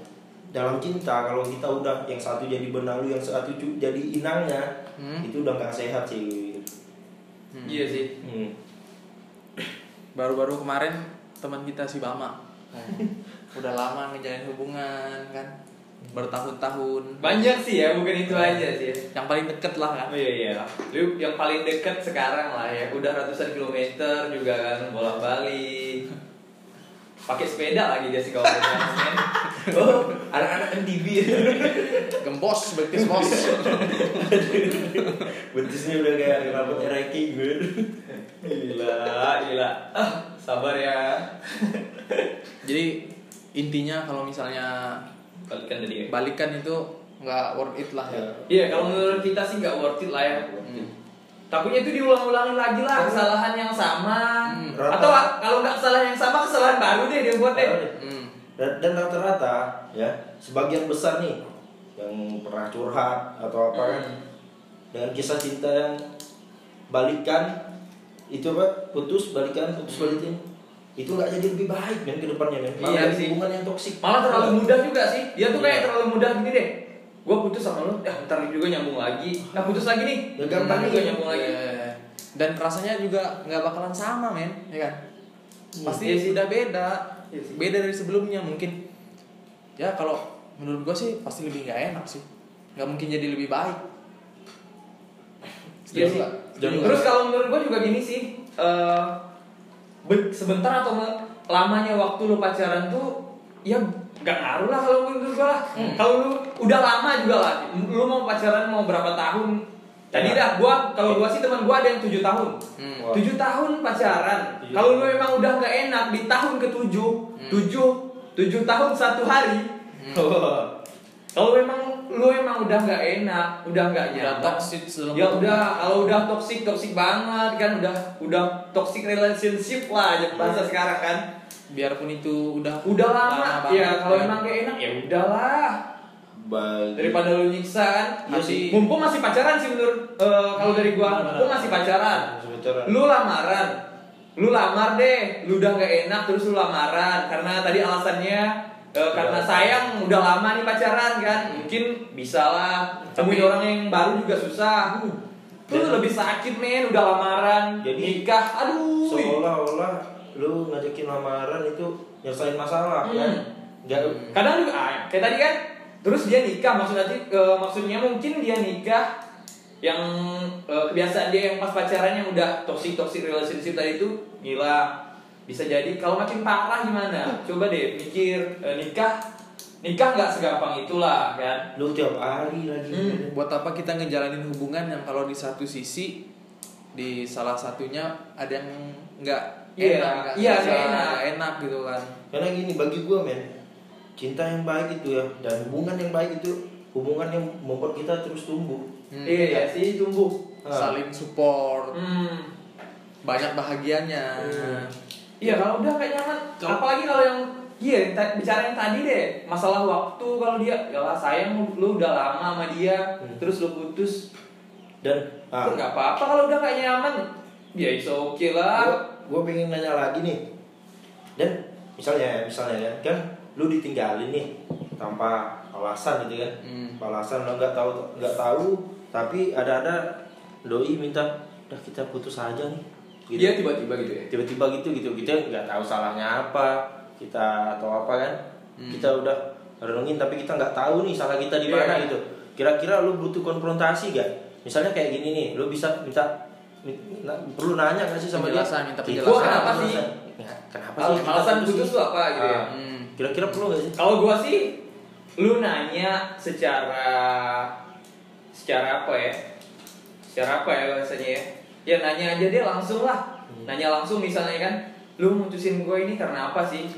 [0.48, 4.62] dalam cinta kalau kita udah yang satu jadi benalu yang satu jadi inangnya
[4.94, 5.18] Hmm.
[5.20, 6.54] itu udah nggak sehat sih
[7.50, 7.66] Hmm.
[7.66, 8.06] Iya sih.
[8.20, 8.50] hmm.
[10.12, 10.94] baru-baru kemarin
[11.36, 12.38] teman kita si Bama
[13.52, 15.46] udah lama ngejalin hubungan kan
[16.12, 18.90] bertahun-tahun Banyak sih ya, bukan itu aja sih.
[18.90, 18.96] ya.
[19.14, 20.52] yang paling deket lah kan Oh iya iya.
[20.92, 22.90] Lu yang paling dekat sekarang lah ya.
[22.90, 26.04] Udah ratusan kilometer juga kan bolak-balik.
[27.24, 28.44] Pakai sepeda lagi dia sih kalau.
[29.64, 31.24] Oh, anak-anak MTV.
[32.20, 33.24] gembos betis bos
[35.56, 37.52] betisnya udah kayak rambutnya ranking gue
[38.44, 39.70] gila, gila.
[39.96, 41.16] Ah, sabar ya.
[42.64, 43.08] jadi
[43.56, 45.00] intinya kalau misalnya
[45.48, 46.04] Balikan tadi ya.
[46.12, 46.76] balikan itu
[47.20, 50.36] nggak worth it lah ya Iya, kalau menurut kita sih nggak worth it lah ya.
[51.54, 51.62] Hmm.
[51.62, 54.50] Takutnya itu diulang-ulangin lagi lah kesalahan yang sama.
[54.50, 54.74] Hmm.
[54.74, 55.06] Atau
[55.38, 57.68] kalau nggak kesalahan yang sama, kesalahan baru deh dia buat deh.
[58.02, 58.24] Hmm.
[58.54, 59.54] dan, dan rata-rata
[59.90, 61.42] ya sebagian besar nih
[61.94, 64.18] yang pernah curhat atau apa kan Hmm.
[64.90, 65.94] dengan kisah cinta yang
[66.88, 67.50] balikan
[68.26, 70.34] itu apa putus balikan putus balikan
[70.94, 74.20] itu nggak jadi lebih baik men ke depannya men malah Iya hubungan yang toksik Malah
[74.22, 75.22] terlalu mudah juga sih.
[75.34, 75.84] Dia tuh kayak Iya.
[75.84, 76.68] terlalu mudah gini deh.
[77.24, 79.40] Gue putus sama lu, ya ntar juga nyambung lagi.
[79.56, 81.48] Nah putus lagi nih, Ya, ntar juga nyambung lagi.
[81.48, 81.88] Iya.
[82.36, 84.94] Dan rasanya juga nggak bakalan sama men, ya kan?
[85.88, 86.30] Pasti Iya sih.
[86.36, 86.88] udah beda,
[87.32, 87.54] Iya sih.
[87.56, 88.84] beda dari sebelumnya mungkin.
[89.74, 90.20] Ya kalau
[90.54, 92.20] menurut gua sih pasti lebih nggak enak sih,
[92.76, 93.78] nggak mungkin jadi lebih baik.
[95.90, 96.20] Iya sih.
[96.60, 98.20] Terus kalau menurut gue juga gini sih,
[98.54, 99.04] eh,
[100.04, 100.94] ben- sebentar atau
[101.46, 103.80] lamanya waktu lu pacaran tuh, ya
[104.24, 105.60] gak ngaruh lah kalau menurut gue lah.
[105.76, 105.92] Hmm.
[105.94, 106.32] Kalau lu
[106.64, 109.50] udah lama juga lah, lu mau pacaran mau berapa tahun?
[110.08, 110.38] Tadi Ya.
[110.38, 112.48] dah, gua kalau gua sih teman gua ada yang tujuh tahun.
[112.78, 113.10] Hmm.
[113.10, 114.40] Tujuh tahun pacaran.
[114.62, 117.50] Tujuh Kalau lu emang udah gak enak di tahun ketujuh, Hmm.
[117.50, 117.88] tujuh,
[118.38, 119.58] tujuh tahun satu hari.
[121.34, 124.86] Kalau emang lu emang udah gak enak, udah gak Udah nyaman, toxic
[125.18, 130.62] Ya udah, kalau udah toxic toxic banget kan udah udah toxic relationship lah aja bahasa
[130.62, 131.18] sekarang kan.
[131.74, 135.68] Biarpun itu udah Udah lama, banget, ya kalau emang gak enak ya udahlah.
[136.44, 138.08] Bagi Daripada lu nyiksa kan.
[138.28, 138.62] Iya sih.
[138.68, 142.20] Mumpung masih pacaran sih menurut eh, kalau dari gua, mumpung masih pacaran.
[142.36, 142.84] Masih pacaran.
[142.86, 143.68] Lu lamaran.
[144.34, 148.40] Lu lamar deh, lu udah gak enak terus lu lamaran karena tadi alasannya
[148.92, 149.46] eh, karena Iya.
[149.46, 151.40] sayang udah lama nih pacaran kan.
[151.58, 151.82] Mungkin
[152.12, 152.78] bisa lah
[153.10, 155.00] temuin Tapi- orang yang baru juga susah.
[155.64, 158.44] Itu Dan- lebih sakit men udah lamaran, Jadi- nikah.
[158.60, 159.08] Aduh.
[159.08, 161.86] seolah-olah lu ngajakin lamaran itu
[162.20, 163.16] nyelesain masalah Hmm.
[163.16, 163.32] kan?
[163.84, 164.00] Nggak
[164.32, 165.54] kadang juga ah, kayak tadi kan
[166.00, 169.20] terus dia nikah maksud nanti eh, maksudnya mungkin dia nikah
[169.80, 170.00] yang
[170.64, 174.08] eh, kebiasaan dia yang pas pacaran yang udah toxic toxic relationship tadi itu
[174.40, 174.96] gila
[175.44, 176.00] bisa jadi.
[176.00, 177.44] Kalau makin parah gimana?
[177.44, 179.20] Coba deh mikir eh, nikah
[179.84, 181.76] nikah nggak segampang itulah kan?
[181.76, 182.88] Lu tiap hari lagi.
[182.88, 183.36] Hmm.
[183.36, 186.24] buat apa kita ngejalanin hubungan yang kalau di satu sisi
[186.96, 188.70] di salah satunya ada yang
[189.20, 191.16] nggak Iya, enak iya, bisa, nggak enak.
[191.34, 193.40] enak gitu kan karena gini bagi gua men
[194.14, 196.50] cinta yang baik itu ya dan hubungan yang baik itu
[196.90, 199.22] hubungan yang membuat kita terus tumbuh Hmm.
[199.22, 200.70] iya sih tumbuh Ah.
[200.70, 202.50] saling support hmm.
[203.20, 204.86] banyak bahagianya Hmm.
[205.36, 206.38] Iya kalau udah kayak nyaman.
[206.56, 207.38] Kalau- Apalagi kalau yang
[207.76, 211.66] iya yang ta- bicara yang tadi deh masalah waktu kalau dia ya lah sayang lu,
[211.74, 213.34] lu udah lama sama dia Hmm.
[213.36, 214.30] terus lu putus
[215.00, 217.14] dan ah, itu nggak apa-apa kalau udah kayak nyaman
[217.74, 218.86] ya it's okay lah.
[218.86, 220.38] gua, gua pengen nanya lagi nih
[221.34, 221.50] dan
[221.94, 223.16] misalnya misalnya kan kan
[223.54, 224.46] lu ditinggalin nih
[224.94, 225.30] tanpa
[225.70, 226.90] alasan gitu kan Hmm.
[226.96, 228.66] Alasan lo nggak tahu nggak tahu
[229.10, 230.22] tapi ada-ada
[230.62, 231.20] doi minta
[231.64, 232.82] udah kita putus aja nih
[233.26, 233.40] gitu.
[233.40, 234.24] Iya tiba-tiba gitu ya.
[234.28, 238.32] tiba-tiba gitu gitu kita nggak tahu salahnya apa kita atau apa kan
[238.74, 238.90] Hmm.
[238.90, 239.36] kita udah
[239.78, 241.74] renungin tapi kita nggak tahu nih salah kita di Iya.
[241.76, 242.18] mana gitu
[242.52, 244.26] kira-kira lu butuh konfrontasi gak
[244.62, 246.22] misalnya kayak gini nih lu bisa minta
[247.56, 249.30] perlu nanya nggak sih sama Penjelasan, dia minta penjelasan.
[249.32, 249.92] Gua kenapa sih?
[250.34, 252.58] Ya, kenapa sih alasan putus tuh apa gitu ya?
[252.58, 253.00] Ah, Hmm.
[253.14, 254.58] kira-kira perlu nggak sih Kalau gua sih
[255.34, 257.06] lu nanya secara
[258.52, 259.32] secara apa ya?
[260.22, 261.42] Secara apa ya bahasanya ya?
[261.84, 263.44] Ya nanya aja dia langsung lah.
[263.50, 263.64] Hmm.
[263.68, 264.74] Nanya langsung misalnya kan,
[265.20, 266.88] lu mutusin gue ini karena apa sih?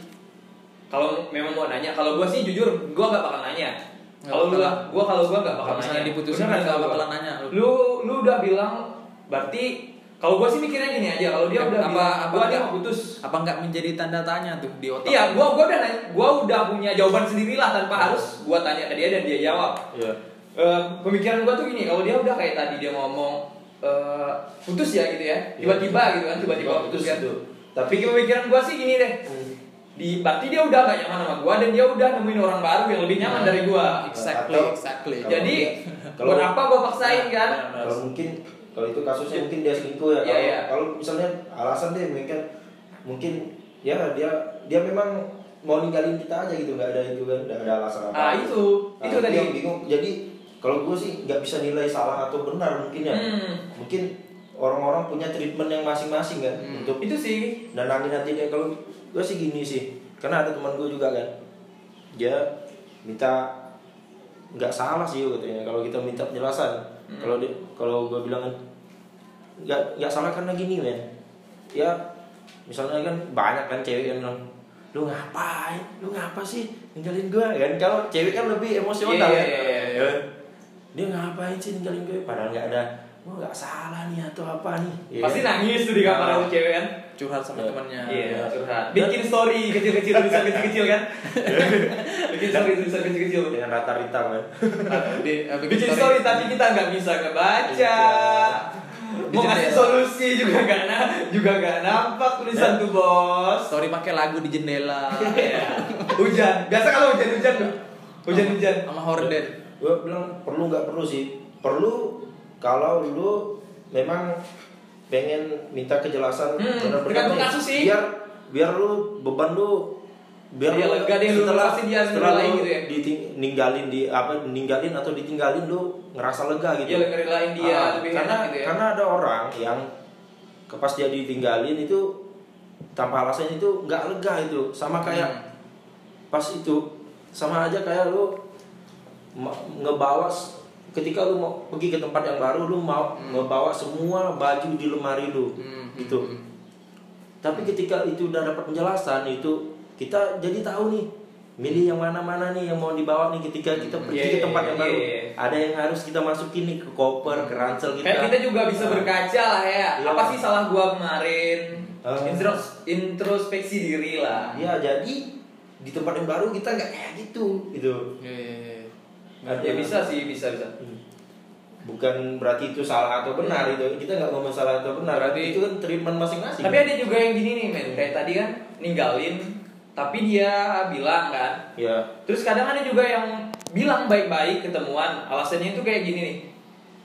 [0.87, 3.75] Kalau memang mau nanya, kalau gua sih jujur gua gak bakal nanya.
[4.23, 6.07] Kalau lu gua kalau gua gak bakal nanya.
[6.07, 6.87] diputusin gua.
[6.87, 7.47] bakalan nanya lu.
[7.51, 7.71] Lu
[8.07, 8.95] lu udah bilang
[9.27, 12.61] berarti kalau gua sih mikirnya gini aja, kalau dia udah Apa- bilang, apa gua dia
[12.67, 12.99] putus.
[13.21, 16.61] apa nggak menjadi tanda tanya tuh di otak Iya, gua gua udah nanya, gua udah
[16.69, 19.77] punya jawaban sendiri lah tanpa harus gua tanya ke dia dan dia jawab.
[19.93, 20.13] Iya.
[20.55, 25.05] Eh, pemikiran gua tuh gini, kalau dia udah kayak tadi dia ngomong eh, putus ya
[25.07, 27.17] gitu ya, tiba-tiba gitu kan, tiba-tiba putus kan.
[27.19, 27.33] gitu.
[27.71, 29.53] Tapi pemikiran gua sih gini deh, Hmm.
[29.93, 33.03] di berarti dia udah gak nyaman sama gua dan dia udah nemuin orang baru yang
[33.05, 34.09] lebih nyaman dari gua.
[34.09, 35.57] exactly Atau- exactly Kalau Jadi
[36.17, 37.51] kalau- buat apa gua paksain kan?
[37.71, 38.29] kalau mungkin
[38.77, 42.39] kalau itu kasusnya mungkin dia selingkuh ya Iya, kalau kalau misalnya alasan deh mungkin
[43.03, 43.33] mungkin
[43.81, 44.29] ya dia
[44.65, 45.25] dia memang
[45.63, 48.63] mau ninggalin kita aja gitu nggak ada itu kan nggak ada alasan apa Ah itu,
[48.95, 49.35] Nah, itu tadi.
[49.35, 50.11] yang bingung jadi
[50.59, 53.73] kalau gue sih nggak bisa nilai salah atau benar mungkin ya Hmm.
[53.75, 54.13] mungkin
[54.53, 56.83] orang-orang punya treatment yang masing-masing kan Hmm.
[56.83, 57.39] untuk Itu sih.
[57.73, 58.69] nanangin hati dia kalau
[59.09, 59.83] gue sih gini sih
[60.17, 61.29] karena ada teman gue juga kan
[62.13, 62.33] dia
[63.03, 63.53] minta
[64.51, 66.73] nggak salah sih katanya kalau kita minta penjelasan
[67.07, 67.19] Hmm.
[67.23, 68.55] kalau dia kalau gue bilang kan
[69.63, 70.99] nggak nggak salah karena gini men
[71.71, 71.91] ya
[72.67, 74.39] misalnya kan banyak kan cewek yang bilang
[74.91, 79.47] lu ngapain lu ngapa sih ninggalin gue kan kalau cewek kan lebih emosional Iya, kan
[79.47, 79.83] iya, iya.
[80.03, 80.11] Ya.
[80.97, 82.83] dia ngapain sih ninggalin gue padahal nggak ada
[83.27, 86.35] gue nggak salah nih atau apa nih Ya Pasti nangis tuh di kamar Nah.
[86.37, 86.87] sama cewek kan.
[87.17, 87.67] curhat sama Iya.
[87.67, 88.45] temannya Iya, iya.
[88.47, 88.85] curhat.
[88.93, 91.03] Bikin story kecil-kecil tulisan kecil-kecil kan.
[92.33, 93.43] Bikin story tulisan kecil-kecil.
[93.51, 94.43] dengan rata rita kan
[95.65, 97.73] Bikin story tapi kita nggak bisa ngebaca.
[97.73, 97.99] Iya.
[99.27, 100.99] Mau kasih solusi juga nggak na
[101.31, 103.59] juga nggak nampak tulisan tuh bos.
[103.65, 105.83] story pakai lagu di jendela Iya.
[106.13, 106.55] Hujan.
[106.69, 107.73] Biasa kalau hujan-hujan nggak?
[108.23, 108.75] Hujan-hujan.
[108.85, 109.45] sama horden
[109.77, 111.25] gue bilang perlu nggak perlu sih
[111.59, 112.23] perlu
[112.59, 113.33] kalau lu
[113.89, 114.33] memang
[115.07, 117.45] pengen minta kejelasan Hmm, benar-benar tergantung nih.
[117.47, 117.81] kasus sih.
[117.85, 118.03] biar
[118.49, 118.91] biar lu
[119.21, 119.95] beban lu
[120.49, 122.81] biar Iya, lu lega deh lu, setelah pasti dia setelah lu gitu ya.
[122.87, 125.81] diting- ninggalin di apa ninggalin atau ditinggalin lu
[126.13, 128.65] ngerasa lega gitu Iya, ngerelain dia Ah, lebih karena enak gitu ya.
[128.65, 129.79] karena ada orang yang
[130.65, 132.01] ke pas dia ditinggalin itu
[132.93, 135.55] tanpa alasan itu nggak lega itu sama kayak Hmm.
[136.29, 136.77] pas itu
[137.31, 138.35] sama aja kayak lu
[139.33, 140.57] ma- ngebawa s-
[140.97, 145.29] ketika lu mau pergi ke tempat yang baru lu mau ngebawa semua baju di lemari
[145.29, 146.43] lu Hmm, gitu hmm, hmm.
[147.39, 149.53] tapi ketika itu udah dapat penjelasan itu
[149.95, 151.05] kita jadi tahu nih
[151.57, 154.75] milih yang mana-mana nih yang mau dibawa nih ketika kita pergi Iya, ke tempat yang
[154.75, 155.21] iya, baru iya.
[155.35, 158.83] ada yang harus kita masukin nih ke koper ke ransel kita Kayak kita juga bisa
[158.83, 159.91] Nah, berkaca lah ya.
[159.97, 160.09] Iya.
[160.11, 161.59] Apa sih salah gua kemarin?
[162.03, 162.13] Ah.
[162.23, 164.53] Intros- introspeksi diri lah.
[164.55, 165.15] ya jadi
[165.79, 168.76] di tempat yang baru kita nggak kayak gitu gitu Iya, iya, iya.
[169.47, 170.67] Ya bisa sih, bisa bisa.
[171.87, 175.63] bukan berarti itu salah atau benar itu kita nggak ngomong salah atau benar Berarti- itu
[175.63, 178.51] kan treatment masing-masing Tapi ada juga yang gini nih men, kayak tadi kan
[178.83, 179.39] ninggalin,
[179.95, 180.51] tapi dia
[180.91, 181.71] bilang kan.
[181.79, 186.37] ya Terus kadang ada juga yang bilang baik-baik ketemuan, alasannya itu kayak gini nih.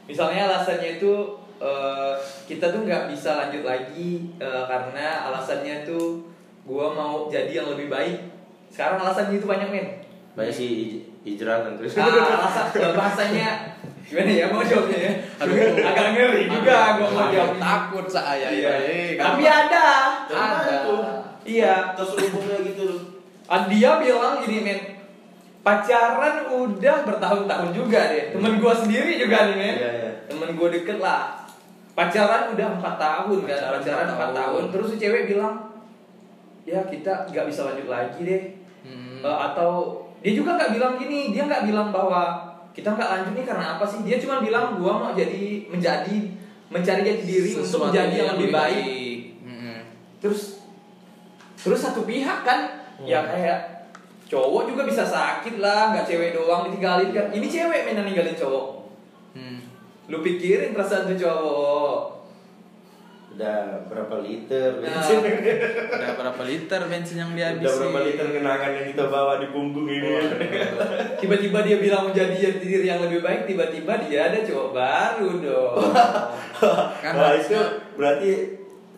[0.09, 1.13] Misalnya alasannya itu
[1.61, 2.13] eh,
[2.49, 6.25] kita tuh nggak bisa lanjut lagi eh, karena alasannya tuh
[6.65, 8.17] gua mau jadi yang lebih baik.
[8.73, 9.87] Sekarang alasannya itu banyak men.
[10.33, 13.49] banyak sih hijrah terus Ah, alasan bahasanya
[14.01, 15.11] gimana ya mau jawabnya ya?
[15.37, 15.53] Aduh.
[15.79, 17.55] agak ngeri juga gua mau jawab.
[17.55, 18.71] takut saya Iya.
[18.81, 19.15] iya.
[19.15, 19.85] Tapi ada.
[20.27, 20.77] Ada.
[21.41, 21.75] Iya.
[21.93, 22.89] terus umumnya gitu
[23.45, 24.79] Ah, Dia bilang gini men
[25.61, 30.11] Pacaran udah bertahun-tahun juga deh Temen gue sendiri juga nih men Iya, iya.
[30.25, 31.37] Temen gue deket lah
[31.91, 34.33] Pacaran udah 4 tahun kan Pacaran Pacaran 4 empat tahun.
[34.33, 34.63] tahun.
[34.71, 35.55] Terus si cewek bilang
[36.63, 38.43] Ya kita gak bisa lanjut lagi deh
[38.81, 39.21] Hmm.
[39.21, 39.69] Eh, Atau
[40.21, 43.83] Dia juga gak bilang gini Dia gak bilang bahwa Kita gak lanjut nih karena apa
[43.83, 46.17] sih Dia cuma bilang gua mau jadi Menjadi
[46.69, 49.81] Mencari jati diri Untuk Sesuatu menjadi yang lebih baik Hmm.
[50.21, 50.61] terus
[51.57, 53.09] terus satu pihak kan Hmm.
[53.09, 53.89] ya kayak
[54.25, 58.31] cowok juga bisa sakit lah nggak cewek doang ditinggalin kan ini cewek main yang ninggalin
[58.31, 58.85] cowok
[59.33, 59.59] Hmm.
[60.07, 62.20] lu pikirin perasaan tuh cowok
[63.41, 63.57] udah
[63.89, 65.01] berapa liter Nah.
[65.01, 65.17] bensin
[65.97, 67.79] Udah berapa liter bensin yang udah dihabisin?
[67.81, 70.13] berapa liter kenangan yang kita bawa di punggung ini
[71.21, 75.75] tiba-tiba dia bilang menjadi diri yang lebih baik tiba-tiba dia ada cowok baru dong
[77.01, 77.57] Kan Wah itu
[77.91, 78.31] berarti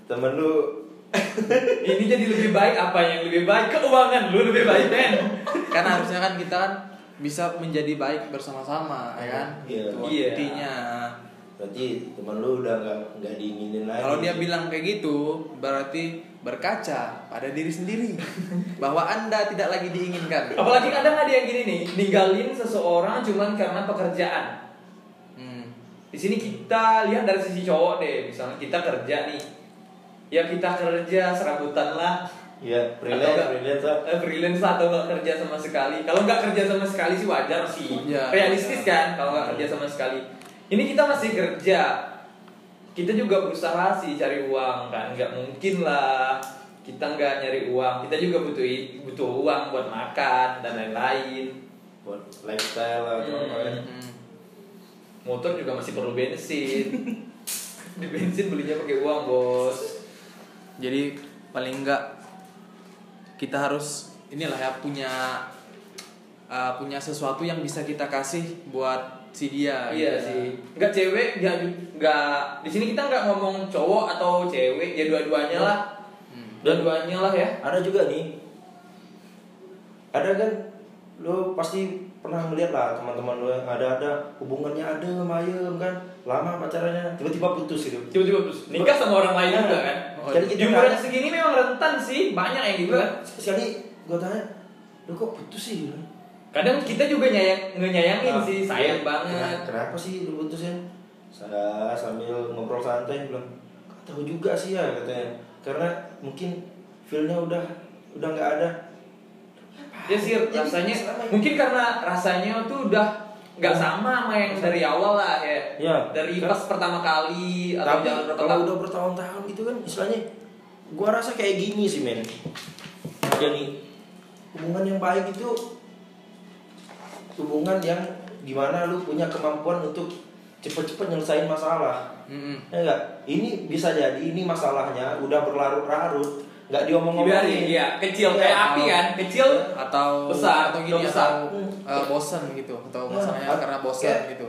[0.03, 0.83] temen lu
[1.81, 4.91] ini jadi lebih baik apa yang lebih baik keuangan lu lebih baik
[5.69, 6.71] kan harusnya kan kita kan
[7.15, 9.83] bisa menjadi baik bersama-sama ya kan Iya.
[9.87, 10.25] itu Iya.
[10.27, 10.73] intinya
[11.63, 15.17] berarti temen lu udah nggak nggak diinginin lagi kalau dia bilang kayak gitu
[15.57, 16.03] berarti
[16.39, 18.19] berkaca pada diri sendiri
[18.83, 23.81] bahwa anda tidak lagi diinginkan apalagi kadang ada yang gini nih ninggalin seseorang cuman karena
[23.83, 24.59] pekerjaan
[25.33, 25.65] Hmm.
[26.07, 29.41] Di sini kita lihat dari sisi cowok deh, misalnya kita kerja nih,
[30.29, 32.21] ya kita kerja serabutan lah,
[32.59, 33.97] ya Atau freelance nggak- freelance lah.
[34.05, 35.97] eh, freelance lah atau nggak kerja sama sekali.
[36.03, 38.93] Kalau nggak kerja sama sekali sih wajar sih, Ya, realistis ya.
[38.93, 40.21] kan kalau nggak kerja sama sekali.
[40.71, 41.81] Ini kita masih kerja,
[42.93, 46.39] kita juga berusaha sih cari uang kan, nggak mungkin lah.
[46.83, 48.65] Kita nggak nyari uang, kita juga butuh
[49.07, 51.63] butuh uang buat makan dan lain-lain.
[52.03, 53.47] buat lifestyle lah atau Hmm.
[53.47, 53.79] apa
[55.23, 57.15] motor juga masih perlu bensin.
[58.03, 60.03] Di bensin belinya pakai uang bos.
[60.83, 61.15] Jadi
[61.55, 62.19] paling enggak
[63.39, 65.11] kita harus inilah ya punya
[66.51, 70.29] uh, punya sesuatu yang bisa kita kasih buat si dia iya gitu.
[70.29, 70.45] sih.
[70.77, 71.55] Nggak cewek nggak
[71.97, 75.79] nggak di sini kita nggak ngomong cowok atau cewek ya dua-duanya lah.
[76.29, 76.61] Hmm.
[76.61, 77.49] dua-duanya lah ya.
[77.65, 78.37] Ada juga nih.
[80.13, 80.51] Ada kan?
[81.25, 85.93] Lu pasti pernah melihat lah teman-teman lu yang ada ada hubungannya ada sama ayam kan?
[86.23, 87.99] Lama pacarannya tiba-tiba putus gitu.
[88.13, 89.97] Tiba-tiba terus nikah sama orang lain juga kan?
[90.23, 93.09] Oh, Jadi di gitu umuran kan segini memang rentan sih banyak yang gitu kan?
[93.25, 93.65] sekali
[94.07, 94.39] gue tanya
[95.09, 95.75] lu kok putus sih?
[95.89, 96.12] gitu.
[96.53, 99.05] Kadang kita juga nyayang ngenyayangin Nah, sih sayang iya.
[99.05, 99.57] banget.
[99.65, 100.85] Kenapa, kenapa sih lu putusin
[101.27, 103.41] saya sambil ngobrol santai bilang
[103.89, 105.33] "Gak tahu juga sih ya katanya.
[105.65, 105.89] Karena
[106.21, 106.61] mungkin
[107.03, 107.63] feelnya udah
[108.13, 108.69] udah nggak ada.
[110.05, 110.95] Ya sih Jadi rasanya
[111.33, 113.07] mungkin karena rasanya tuh udah
[113.53, 115.57] nggak sama sama yang dari awal lah ya.
[115.81, 119.61] Ya, dari kan- pas pertama kali atau tapi jalan berapa kalau tahun udah bertahun-tahun gitu
[119.65, 120.19] kan istilahnya
[120.93, 122.21] gua rasa kayak gini sih men.
[123.41, 123.81] Jadi
[124.53, 125.49] hubungan yang baik itu
[127.35, 127.99] hubungan yang
[128.41, 130.09] gimana lu punya kemampuan untuk
[130.59, 132.11] cepet-cepet nyelesain masalah.
[132.23, 132.55] Mm-mm.
[132.71, 136.39] ya enggak ini bisa jadi ini masalahnya udah berlarut-larut
[136.71, 137.67] nggak diomong-omongin.
[137.67, 138.39] Iya, kecil Iya.
[138.39, 141.43] kayak api kan, kecil atau Besar, atau gini besar.
[141.43, 142.75] atau eh, bosen gitu.
[142.89, 144.47] Atau Ya, masalahnya at- karena bosen kayak- gitu.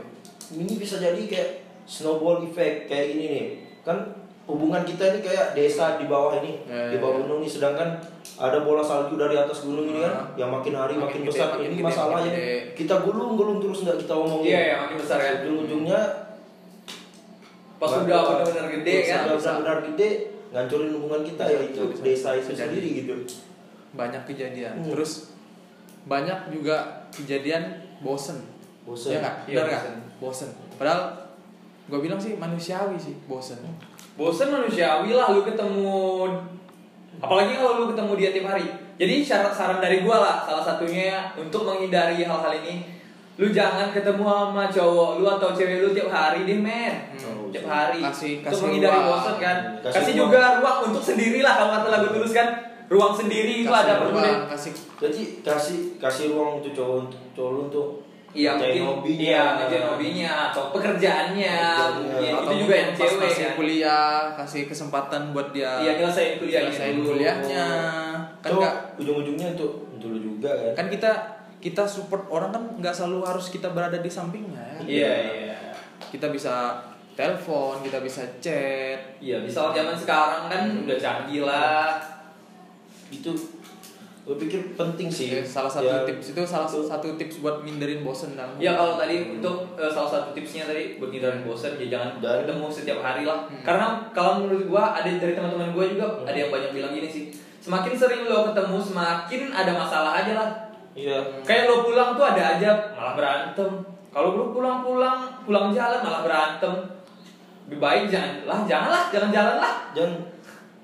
[0.55, 1.49] ini bisa jadi kayak
[1.83, 3.45] snowball effect kayak ini nih.
[3.83, 3.97] Kan
[4.45, 7.23] hubungan kita ini kayak desa di bawah ini Ya, di bawah ya, ya.
[7.25, 7.89] gunung ini sedangkan
[8.35, 10.25] ada bola salju dari atas gunung ini kan Ah.
[10.35, 12.57] yang makin hari makin, Makin besar ini gede, masalah makin yang gede.
[12.75, 15.33] kita gulung-gulung terus nggak kita omongin Iya, ya, makin besar kan.
[15.39, 16.01] ujung-ujungnya
[17.75, 19.19] Pas udah benar-benar gede kan.
[19.25, 20.09] udah benar-benar gede
[20.49, 23.13] ngancurin hubungan kita ya itu bisa, desa itu sendiri gitu
[23.91, 24.87] banyak kejadian Hmm.
[24.89, 25.35] terus
[26.05, 26.75] banyak juga
[27.09, 27.63] kejadian
[27.99, 28.39] bosen
[28.83, 29.09] Bosen.
[29.09, 29.95] ya nggak Iya, benar nggak bosen.
[30.21, 31.01] bosen padahal
[31.85, 33.59] gue bilang sih manusiawi sih bosen
[34.15, 36.23] Bosen manusiawi lah lu ketemu
[37.17, 38.67] apalagi kalau lu ketemu dia tiap hari.
[38.95, 42.95] Jadi syarat saran dari gua lah salah satunya untuk menghindari hal-hal ini
[43.35, 47.51] lu jangan ketemu sama cowok lu atau cewek lu tiap hari deh men Hmm.
[47.51, 49.07] tiap hari Kasih- untuk kasih menghindari ruang.
[49.11, 50.19] bosan kan Kasih kasih, ruang.
[50.21, 52.47] juga ruang untuk sendiri lah kalau kata lagu tulus kan
[52.87, 56.99] ruang sendiri itu Kasih ada ruang, perlu deh kasih jadi kasih kasih ruang untuk cowok
[57.33, 57.87] cowok lu untuk
[58.35, 59.23] Iya mungkin hobinya.
[59.23, 61.95] Iya ngerjain hobinya atau pekerjaannya Pekerjaannya.
[61.95, 65.91] mungkin atau itu juga yang pas cewek masih kan kuliah kasih kesempatan buat dia Iya
[65.95, 67.07] nyelesain kuliahnya nyelesain dulu.
[67.09, 67.65] kuliahnya
[68.37, 71.11] kan nggak ujung-ujungnya untuk untuk lu juga kan kan kita
[71.57, 75.55] kita support orang kan nggak selalu harus kita berada di sampingnya ya Iya iya
[76.05, 76.77] kita bisa
[77.15, 80.83] telepon kita bisa chat Iya bisa zaman sekarang kan Hmm.
[80.83, 81.95] udah canggih lah
[83.07, 83.31] itu
[84.25, 86.81] gue pikir penting sih Ya, salah satu Ya, tips itu salah itu.
[86.81, 90.97] satu tips buat minderin bosen dalam Ya kalau tadi untuk eh, salah satu tipsnya tadi
[90.97, 93.45] buat ngindarin bosan ya jangan Dan- ketemu setiap hari lah.
[93.45, 93.61] Hmm.
[93.61, 96.25] Karena kalau menurut gua ada dari teman-teman gua juga Hmm.
[96.25, 97.29] ada yang banyak bilang gini sih.
[97.59, 100.49] Semakin sering lo ketemu semakin ada masalah aja lah.
[100.93, 103.71] iya Kayak lo pulang tuh ada aja malah berantem.
[104.09, 106.73] Kalau lo pulang-pulang pulang jalan malah berantem.
[107.65, 109.73] Lebih baik jangan lah, janganlah, jalan-jalan lah.
[109.91, 110.09] dan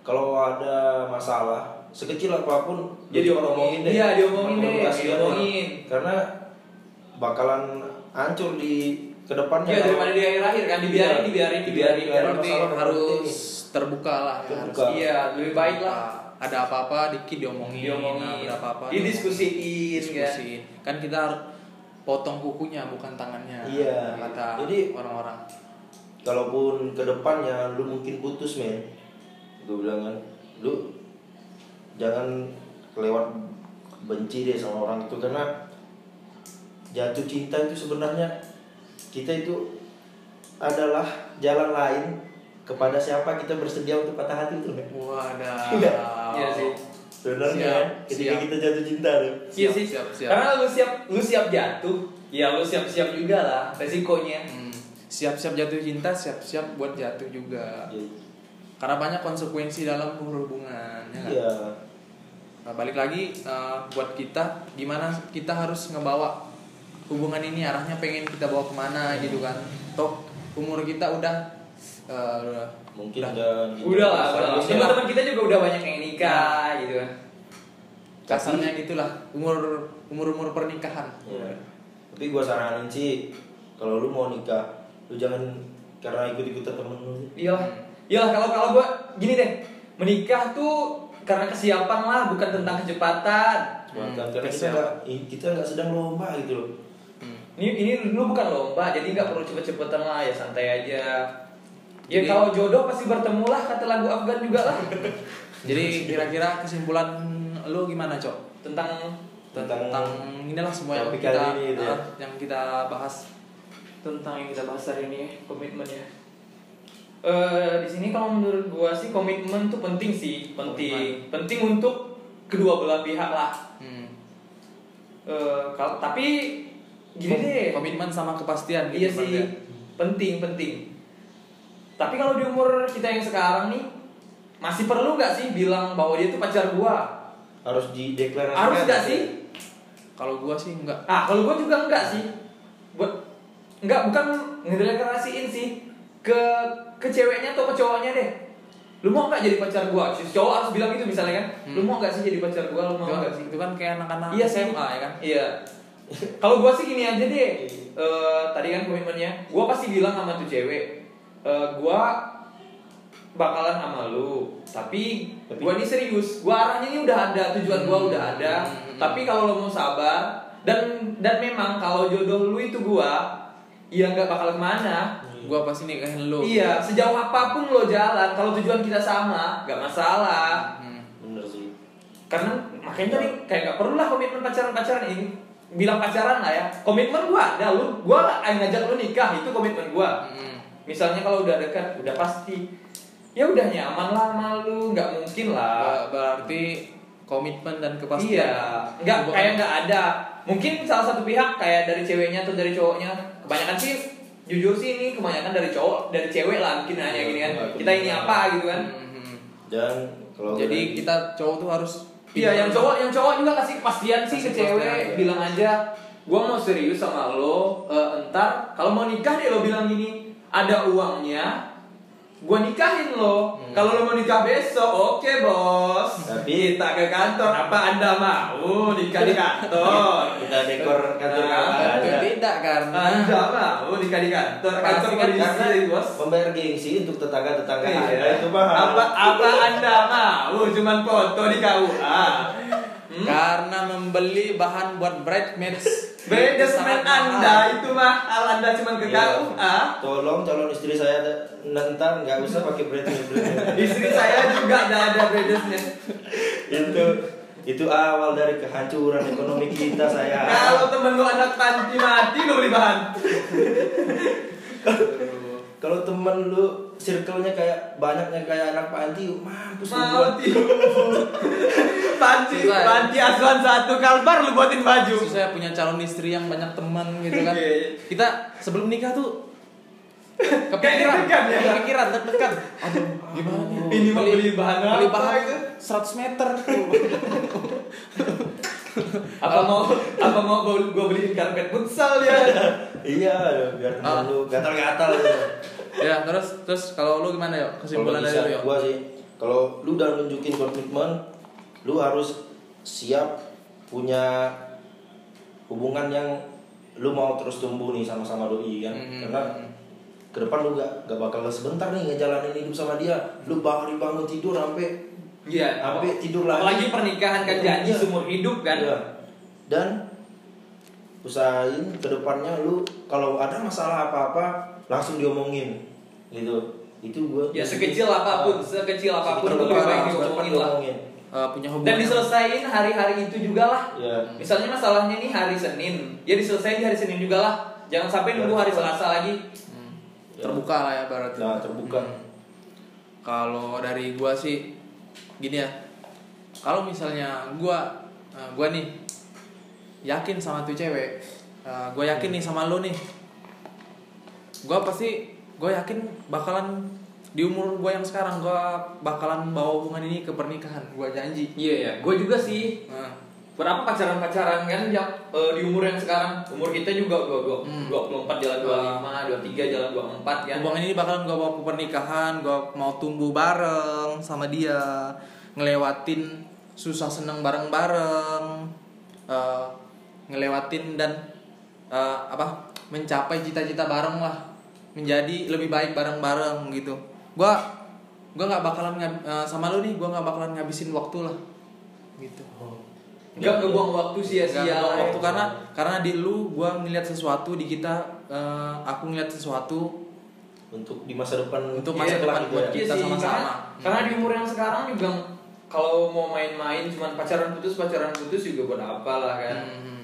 [0.02, 2.78] kalau ada masalah sekecil apa pun
[3.10, 3.80] Ya, cuma diomongin.
[3.84, 5.68] deh Iya, diomongin deh, diomongin.
[5.86, 6.16] karena
[7.18, 7.64] bakalan
[8.12, 11.24] hancur di ke depannya Ya daripada di akhir-akhir kan dibiarin, Iya.
[11.24, 12.04] dibiarin, dibiarin.
[12.04, 12.36] Dibiarin.
[12.36, 13.32] masalah harus
[13.70, 14.82] terbuka lah Terbuka.
[14.84, 16.34] harus Iya, lebih baik lah.
[16.38, 18.44] ada apa-apa dikit diomongin, Diomongin.
[18.44, 21.40] ada apa-apa Didiskusiin, diskusiin kan kita harus
[22.02, 24.18] potong kukunya bukan tangannya Iya.
[24.18, 25.38] kata Jadi- orang-orang
[26.22, 28.82] kalaupun ke depannya lu mungkin putus men
[29.62, 30.16] gue bilang kan
[30.60, 30.90] lu
[32.02, 32.50] jangan
[32.92, 33.30] kelewat
[34.04, 35.44] benci deh sama orang itu karena
[36.92, 38.26] jatuh cinta itu sebenarnya
[39.10, 39.78] kita itu
[40.58, 41.06] adalah
[41.38, 42.06] jalan lain
[42.62, 45.94] kepada siapa kita bersedia untuk patah hati itu wadah Iya.
[46.32, 46.72] Iya sih.
[47.12, 48.42] sebenarnya kan, ketika siap.
[48.42, 49.86] kita jatuh cinta tuh Iya Siap, sih.
[49.88, 50.30] siap, siap.
[50.32, 51.98] Karena lu siap, lu siap jatuh.
[52.32, 54.42] Ya lu siap-siap juga lah resikonya.
[54.42, 54.72] Hmm,
[55.06, 58.08] siap-siap jatuh cinta siap-siap buat jatuh juga Iya.
[58.80, 61.52] karena banyak konsekuensi dalam hubungan ya iya
[62.62, 66.46] Nah, balik lagi eh, buat kita gimana kita harus ngebawa
[67.10, 69.58] hubungan ini arahnya pengen kita bawa ke mana gitu kan
[69.98, 70.22] toh
[70.54, 71.36] umur kita udah
[72.06, 74.52] udah mungkin udah Udah lah, udah lah.
[74.62, 74.68] Udah.
[74.68, 77.10] Teman-teman kita juga udah banyak yang nikah gitu kan.
[78.30, 79.58] kasarnya gitulah umur
[80.08, 81.52] umur umur pernikahan Iya.
[82.16, 83.34] Tapi gua saranin sih
[83.76, 85.42] kalau lu mau nikah, lu jangan
[85.98, 87.26] karena ikut-ikutan temen lu.
[87.34, 87.66] Iya lah.
[88.06, 88.86] Iya lah kalau kalau gua
[89.18, 89.52] gini deh.
[89.98, 93.58] Menikah tuh karena kesiapan lah, bukan tentang kecepatan.
[93.92, 94.92] Hmm, karena kita nggak
[95.28, 96.70] kita nggak sedang lomba gitu loh.
[97.20, 97.38] Hmm.
[97.56, 101.04] Ini ini lu bukan lomba, jadi nggak perlu cepet-cepetan lah, ya santai aja.
[102.08, 104.78] Ya Jadi- kalau jodoh pasti bertemu lah kata lagu Afgan juga lah.
[105.70, 107.08] jadi kira-kira kesimpulan
[107.64, 108.90] lu gimana cok tentang
[109.52, 110.08] Tentang- tentang
[110.48, 111.92] inilah semua yang kita ini gitu ya.
[111.92, 113.28] eh, yang kita bahas
[114.00, 116.02] tentang yang kita bahas hari ini komitmen ya.
[117.22, 122.18] Eh di sini kalau menurut gua sih komitmen tuh penting sih, penting, penting untuk
[122.50, 123.54] kedua belah pihak lah.
[123.78, 124.10] hmm.
[125.30, 126.26] Eh kalau tapi
[127.14, 129.46] gini Kom- deh, komitmen sama kepastian iya gitu sih, berarti ya.
[129.96, 130.74] penting penting.
[131.94, 133.86] Tapi kalau di umur kita yang sekarang nih
[134.58, 137.06] masih perlu nggak sih bilang bahwa dia tuh pacar gua?
[137.62, 138.58] Harus dideklarasikan.
[138.58, 139.22] Harus nggak sih?
[140.12, 142.34] kalau gua sih enggak Ah, kalau gua juga enggak sih.
[142.98, 143.14] Buat
[143.82, 144.26] enggak bukan
[144.66, 145.68] ngedeklarasiin sih
[146.22, 146.42] ke
[146.98, 148.30] ke ceweknya atau ke cowoknya deh.
[149.02, 150.14] Lu mau nggak jadi pacar gua?
[150.14, 151.46] Si cowok harus bilang gitu misalnya kan.
[151.68, 151.88] Lu Hmm.
[151.88, 152.86] mau nggak sih jadi pacar gua?
[152.88, 153.44] Lu mau itu, nggak sih?
[153.50, 154.46] itu kan kayak anak-anak Iya.
[154.46, 155.46] SMA ya kan Iya.
[156.42, 157.52] Kalau gua sih gini aja deh.
[157.92, 161.04] Eh, tadi kan komitmennya, gua pasti bilang sama tuh cewek,
[161.42, 162.00] eh, gua
[163.34, 164.60] bakalan sama lu.
[164.64, 166.40] Tapi, gua ini serius.
[166.42, 168.08] Gua arahnya ini udah ada, tujuan gua Hmm.
[168.12, 168.54] udah ada.
[168.62, 168.96] Hmm.
[168.96, 170.80] Tapi kalau lo mau sabar dan
[171.18, 173.34] dan memang kalau jodoh lu itu gua,
[173.90, 175.20] ya nggak bakal ke mana.
[175.46, 176.42] Gua pasti nikahin lu.
[176.44, 180.78] Iya, sejauh apa pun lo jalan, kalau tujuan kita sama, nggak masalah.
[180.82, 181.02] Hmm.
[182.82, 185.28] makanya tadi kayak nggak perlu lah komitmen pacaran pacaran ini.
[185.72, 186.66] Bilang pacaran lah ya?
[186.84, 190.28] Komitmen gua ada lu gua ayo ngajak lu nikah itu komitmen gua.
[190.28, 190.60] Hmm.
[190.82, 192.68] misalnya kalau udah dekat udah pasti.
[193.32, 196.08] Ya udah nyaman lah sama lu nggak mungkin lah.
[196.12, 196.92] Berarti
[197.24, 198.44] komitmen dan kepastian.
[198.44, 198.56] Iya.
[199.00, 200.04] Nggak kayak nggak ada.
[200.44, 203.12] Mungkin salah satu pihak kayak dari ceweknya atau dari cowoknya.
[203.48, 207.52] Kebanyakan sih jujur sih ini kebanyakan dari cowok dari cewek lah mungkin nanya gini kan
[207.76, 209.36] kita ini apa gitu kan Mhm.
[209.68, 209.94] dan
[210.32, 211.94] kalau jadi kita cowok tuh harus
[212.32, 215.16] Iya, yang cowok yang cowok juga kasih kepastian sih ke cewek, kepastian.
[215.20, 215.72] bilang aja,
[216.24, 220.88] gua mau serius sama lo, eh, entar kalau mau nikah deh lo bilang gini, ada
[220.88, 221.71] uangnya,
[222.42, 223.54] gua nikahin lo.
[223.54, 223.70] Hmm.
[223.72, 226.12] Kalau lo mau nikah besok, oke bos.
[226.26, 230.26] Tapi- kita ke kantor, apa anda mau nikah di kantor?
[230.42, 233.42] kita dekor kantor Nah, Tentu ada tidak karena anda
[233.86, 236.08] mau nikah di kantor, kantor kan karena bos.
[236.18, 238.02] membayar gengsi untuk tetangga tetangga Iya.
[238.10, 240.62] anda itu mahal Apa apa anda mau?
[240.66, 242.22] Cuman foto di KUA.
[243.12, 243.28] Hmm?
[243.28, 245.84] karena membeli bahan buat bridesmaids
[246.32, 247.02] Beda mahal.
[247.04, 249.36] anda itu mahal anda cuma ke Iya.
[249.36, 249.76] KUA.
[250.00, 251.20] tolong calon istri saya
[251.66, 253.76] ntar nggak usah pakai bridesmaid bridesmaid.
[253.84, 255.82] Istri saya juga ada ada bedesnya.
[256.70, 257.06] itu
[257.62, 262.70] itu awal dari kehancuran ekonomi kita saya Kalau temen lu anak panti mati lu beli
[262.70, 262.98] bahan.
[265.78, 269.98] kalau temen lu circle-nya kayak banyaknya kayak anak panti mampus lu.
[269.98, 270.48] Mati.
[272.22, 272.86] Panti Susah ya?
[272.86, 275.16] panti asuhan satu kalbar lu buatin baju.
[275.18, 277.98] susah punya calon istri yang banyak teman gitu kan Iya.
[278.06, 279.50] kita sebelum nikah tuh
[280.72, 281.60] kepikiran deg-degan ya?
[281.64, 285.56] kepikiran deg-degan aduh gimana nih Ini mau beli bahan beli apa bahan itu?
[285.82, 286.48] 100 meter
[289.42, 289.88] Apa mau
[290.20, 292.38] apa mau gua, gua beliin karpet futsal ya?
[293.02, 293.34] iya
[293.74, 294.22] biar temen Ah.
[294.22, 295.32] lu gatal-gatal gitu.
[295.94, 298.96] Ya terus terus kalau lu gimana ya kesimpulan dari lu ya gua sih
[299.36, 301.10] kalau lu udah nunjukin komitmen
[301.84, 302.48] lu harus
[302.82, 303.42] siap
[303.86, 304.48] punya
[305.68, 306.30] hubungan yang
[306.96, 309.20] lu mau terus tumbuh nih sama-sama doi kan Mhm.
[309.28, 309.42] karena
[310.32, 314.24] ke depan lu gak, gak bakal sebentar nih ngejalanin hidup sama dia lu bakal bangun
[314.24, 315.12] tidur sampai
[315.42, 315.82] Iya.
[315.82, 316.62] Sampai tidur lagi.
[316.62, 317.98] Apalagi pernikahan kan janji Iya.
[317.98, 318.78] seumur hidup kan.
[318.78, 318.98] Iya.
[319.66, 320.06] dan
[321.22, 325.88] usahain ke depannya lu kalau ada masalah apa-apa langsung diomongin
[326.30, 326.56] gitu
[327.00, 330.68] itu gua Ya sekecil apa pun, sekecil apa pun itu lebih baik diomongin lah.
[330.70, 330.98] diomongin.
[331.32, 333.84] Eh, punya hubungan Dan diselesain hari-hari itu juga lah.
[333.96, 337.56] ya Misalnya masalahnya nih hari Senin, ya diselesain di hari Senin juga lah.
[337.88, 339.34] Jangan sampai nunggu hari Selasa lagi.
[339.72, 339.96] Hmm.
[340.38, 342.00] terbuka lah ya berarti Nah, terbuka.
[342.00, 342.20] Hmm.
[343.22, 344.74] kalau dari gua sih
[345.38, 345.70] gini ya
[346.58, 347.94] kalau misalnya gua
[348.30, 348.86] eh, gua nih
[350.02, 351.22] yakin sama tuh cewek
[351.62, 352.94] eh, gua yakin nih sama lo nih
[354.66, 355.32] gua pasti
[355.62, 356.86] gua yakin bakalan
[357.32, 360.84] di umur gua yang sekarang gua bakalan bawa hubungan ini ke pernikahan.
[360.94, 361.48] Gua janji.
[361.56, 362.86] Iya ya, gue juga sih.
[362.92, 367.58] Nah, Berapa pacaran-pacaran kan yang eh, di umur yang sekarang, umur kita juga dua dua
[367.62, 367.92] Hmm.
[367.92, 370.58] dua puluh empat jalan dua lima, dua tiga jalan dua empat kan.
[370.64, 375.14] hubungan ini bakalan gue bawa ke pernikahan gue mau tumbuh bareng sama dia
[375.54, 378.66] ngelewatin susah seneng bareng-bareng
[379.30, 379.66] eh,
[380.32, 381.12] ngelewatin dan
[381.92, 384.51] eh, apa mencapai cita-cita bareng lah
[384.94, 386.94] menjadi lebih baik bareng-bareng gitu
[387.32, 387.52] gue
[388.32, 391.36] gue nggak bakalan ngab- eh, sama lu nih gue nggak bakalan ngabisin waktu lah
[392.18, 392.44] gitu
[393.32, 395.00] Enggak ngebuang waktu sia-sia ngebuang lah.
[395.02, 397.94] waktu karena karena di lu gue ngeliat sesuatu di kita
[398.28, 400.04] eh, aku ngeliat sesuatu
[400.70, 402.72] untuk di masa depan Untuk Iya, masa kelak depan gitu buat ya.
[402.74, 403.32] kita Iya sih, sama-sama.
[403.32, 405.10] Karena, karena di umur yang sekarang juga
[405.68, 409.58] kalau mau main-main cuman pacaran putus pacaran putus juga buat apa lah kan.
[409.66, 410.01] Hmm.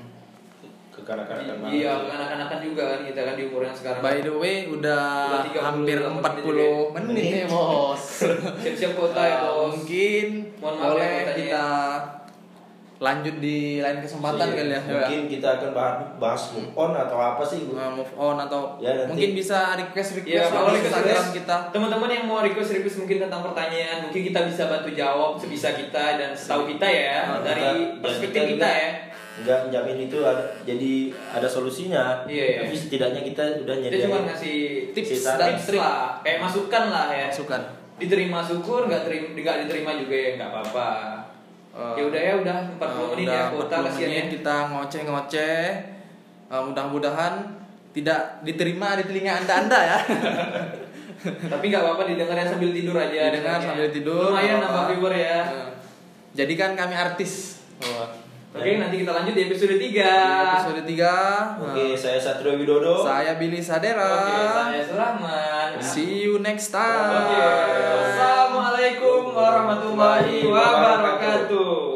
[1.07, 1.79] Kekanak-kanakan banget.
[1.79, 4.01] Iya, anak-anakan juga kan kita kan di umur yang sekarang.
[4.01, 8.03] By the way udah Udah 30 hampir menit 40 menit nih bos.
[8.61, 9.71] siap-siap kota ya Uh, bos.
[9.73, 10.27] mungkin
[10.57, 11.37] Mohon maaf ya boleh kotanya.
[11.37, 11.65] kita
[12.97, 14.81] lanjut di lain kesempatan Iya, kali ya.
[14.81, 18.89] mungkin kita akan bahas, bahas move on atau apa sih Uh, move on atau Ya,
[18.91, 19.05] nanti.
[19.07, 21.55] mungkin bisa request request Iya, kalau request request kita.
[21.69, 26.17] teman-teman yang mau request request mungkin tentang pertanyaan, mungkin kita bisa bantu jawab sebisa kita
[26.17, 28.89] dan setahu kita ya Nah, dari Kita- perspektif kita ya.
[29.37, 32.59] Nggak menjamin itu ada, jadi ada solusinya Iya, iya.
[32.65, 34.57] tapi setidaknya kita udah Kita nyediain cuma ngasih
[34.97, 35.79] Tips tips dan tips trik.
[35.81, 37.27] lah, kayak masukan lah ya.
[37.29, 37.61] Masukan.
[37.97, 40.89] Diterima syukur, nggak terima nggak diterima juga ya nggak apa-apa.
[41.77, 44.09] Uh, ya udah ya udah 40 uh, menit udah ya kota 40 kasihan ya.
[44.09, 45.65] menit kita ngoceh-ngoceh.
[46.49, 47.33] Uh, mudah-mudahan
[47.93, 49.97] tidak diterima di telinga anda-anda ya.
[51.53, 53.29] Tapi nggak apa-apa didengarnya sambil tidur aja.
[53.29, 54.33] Didengar sambil tidur.
[54.33, 55.39] Lumayan nambah viewer ya.
[55.45, 55.69] Uh,
[56.33, 57.61] Jadikan kami artis.
[58.55, 59.91] Oke, nanti kita lanjut di episode 3.
[59.91, 64.07] Di episode 3 oke saya Satrio Widodo Saya Billy Sadera.
[64.23, 65.69] Oke, saya Surahman.
[65.83, 67.11] See you next time.
[67.11, 67.39] Oke,
[68.07, 71.86] Assalamualaikum warahmatullahi wabarakatuh.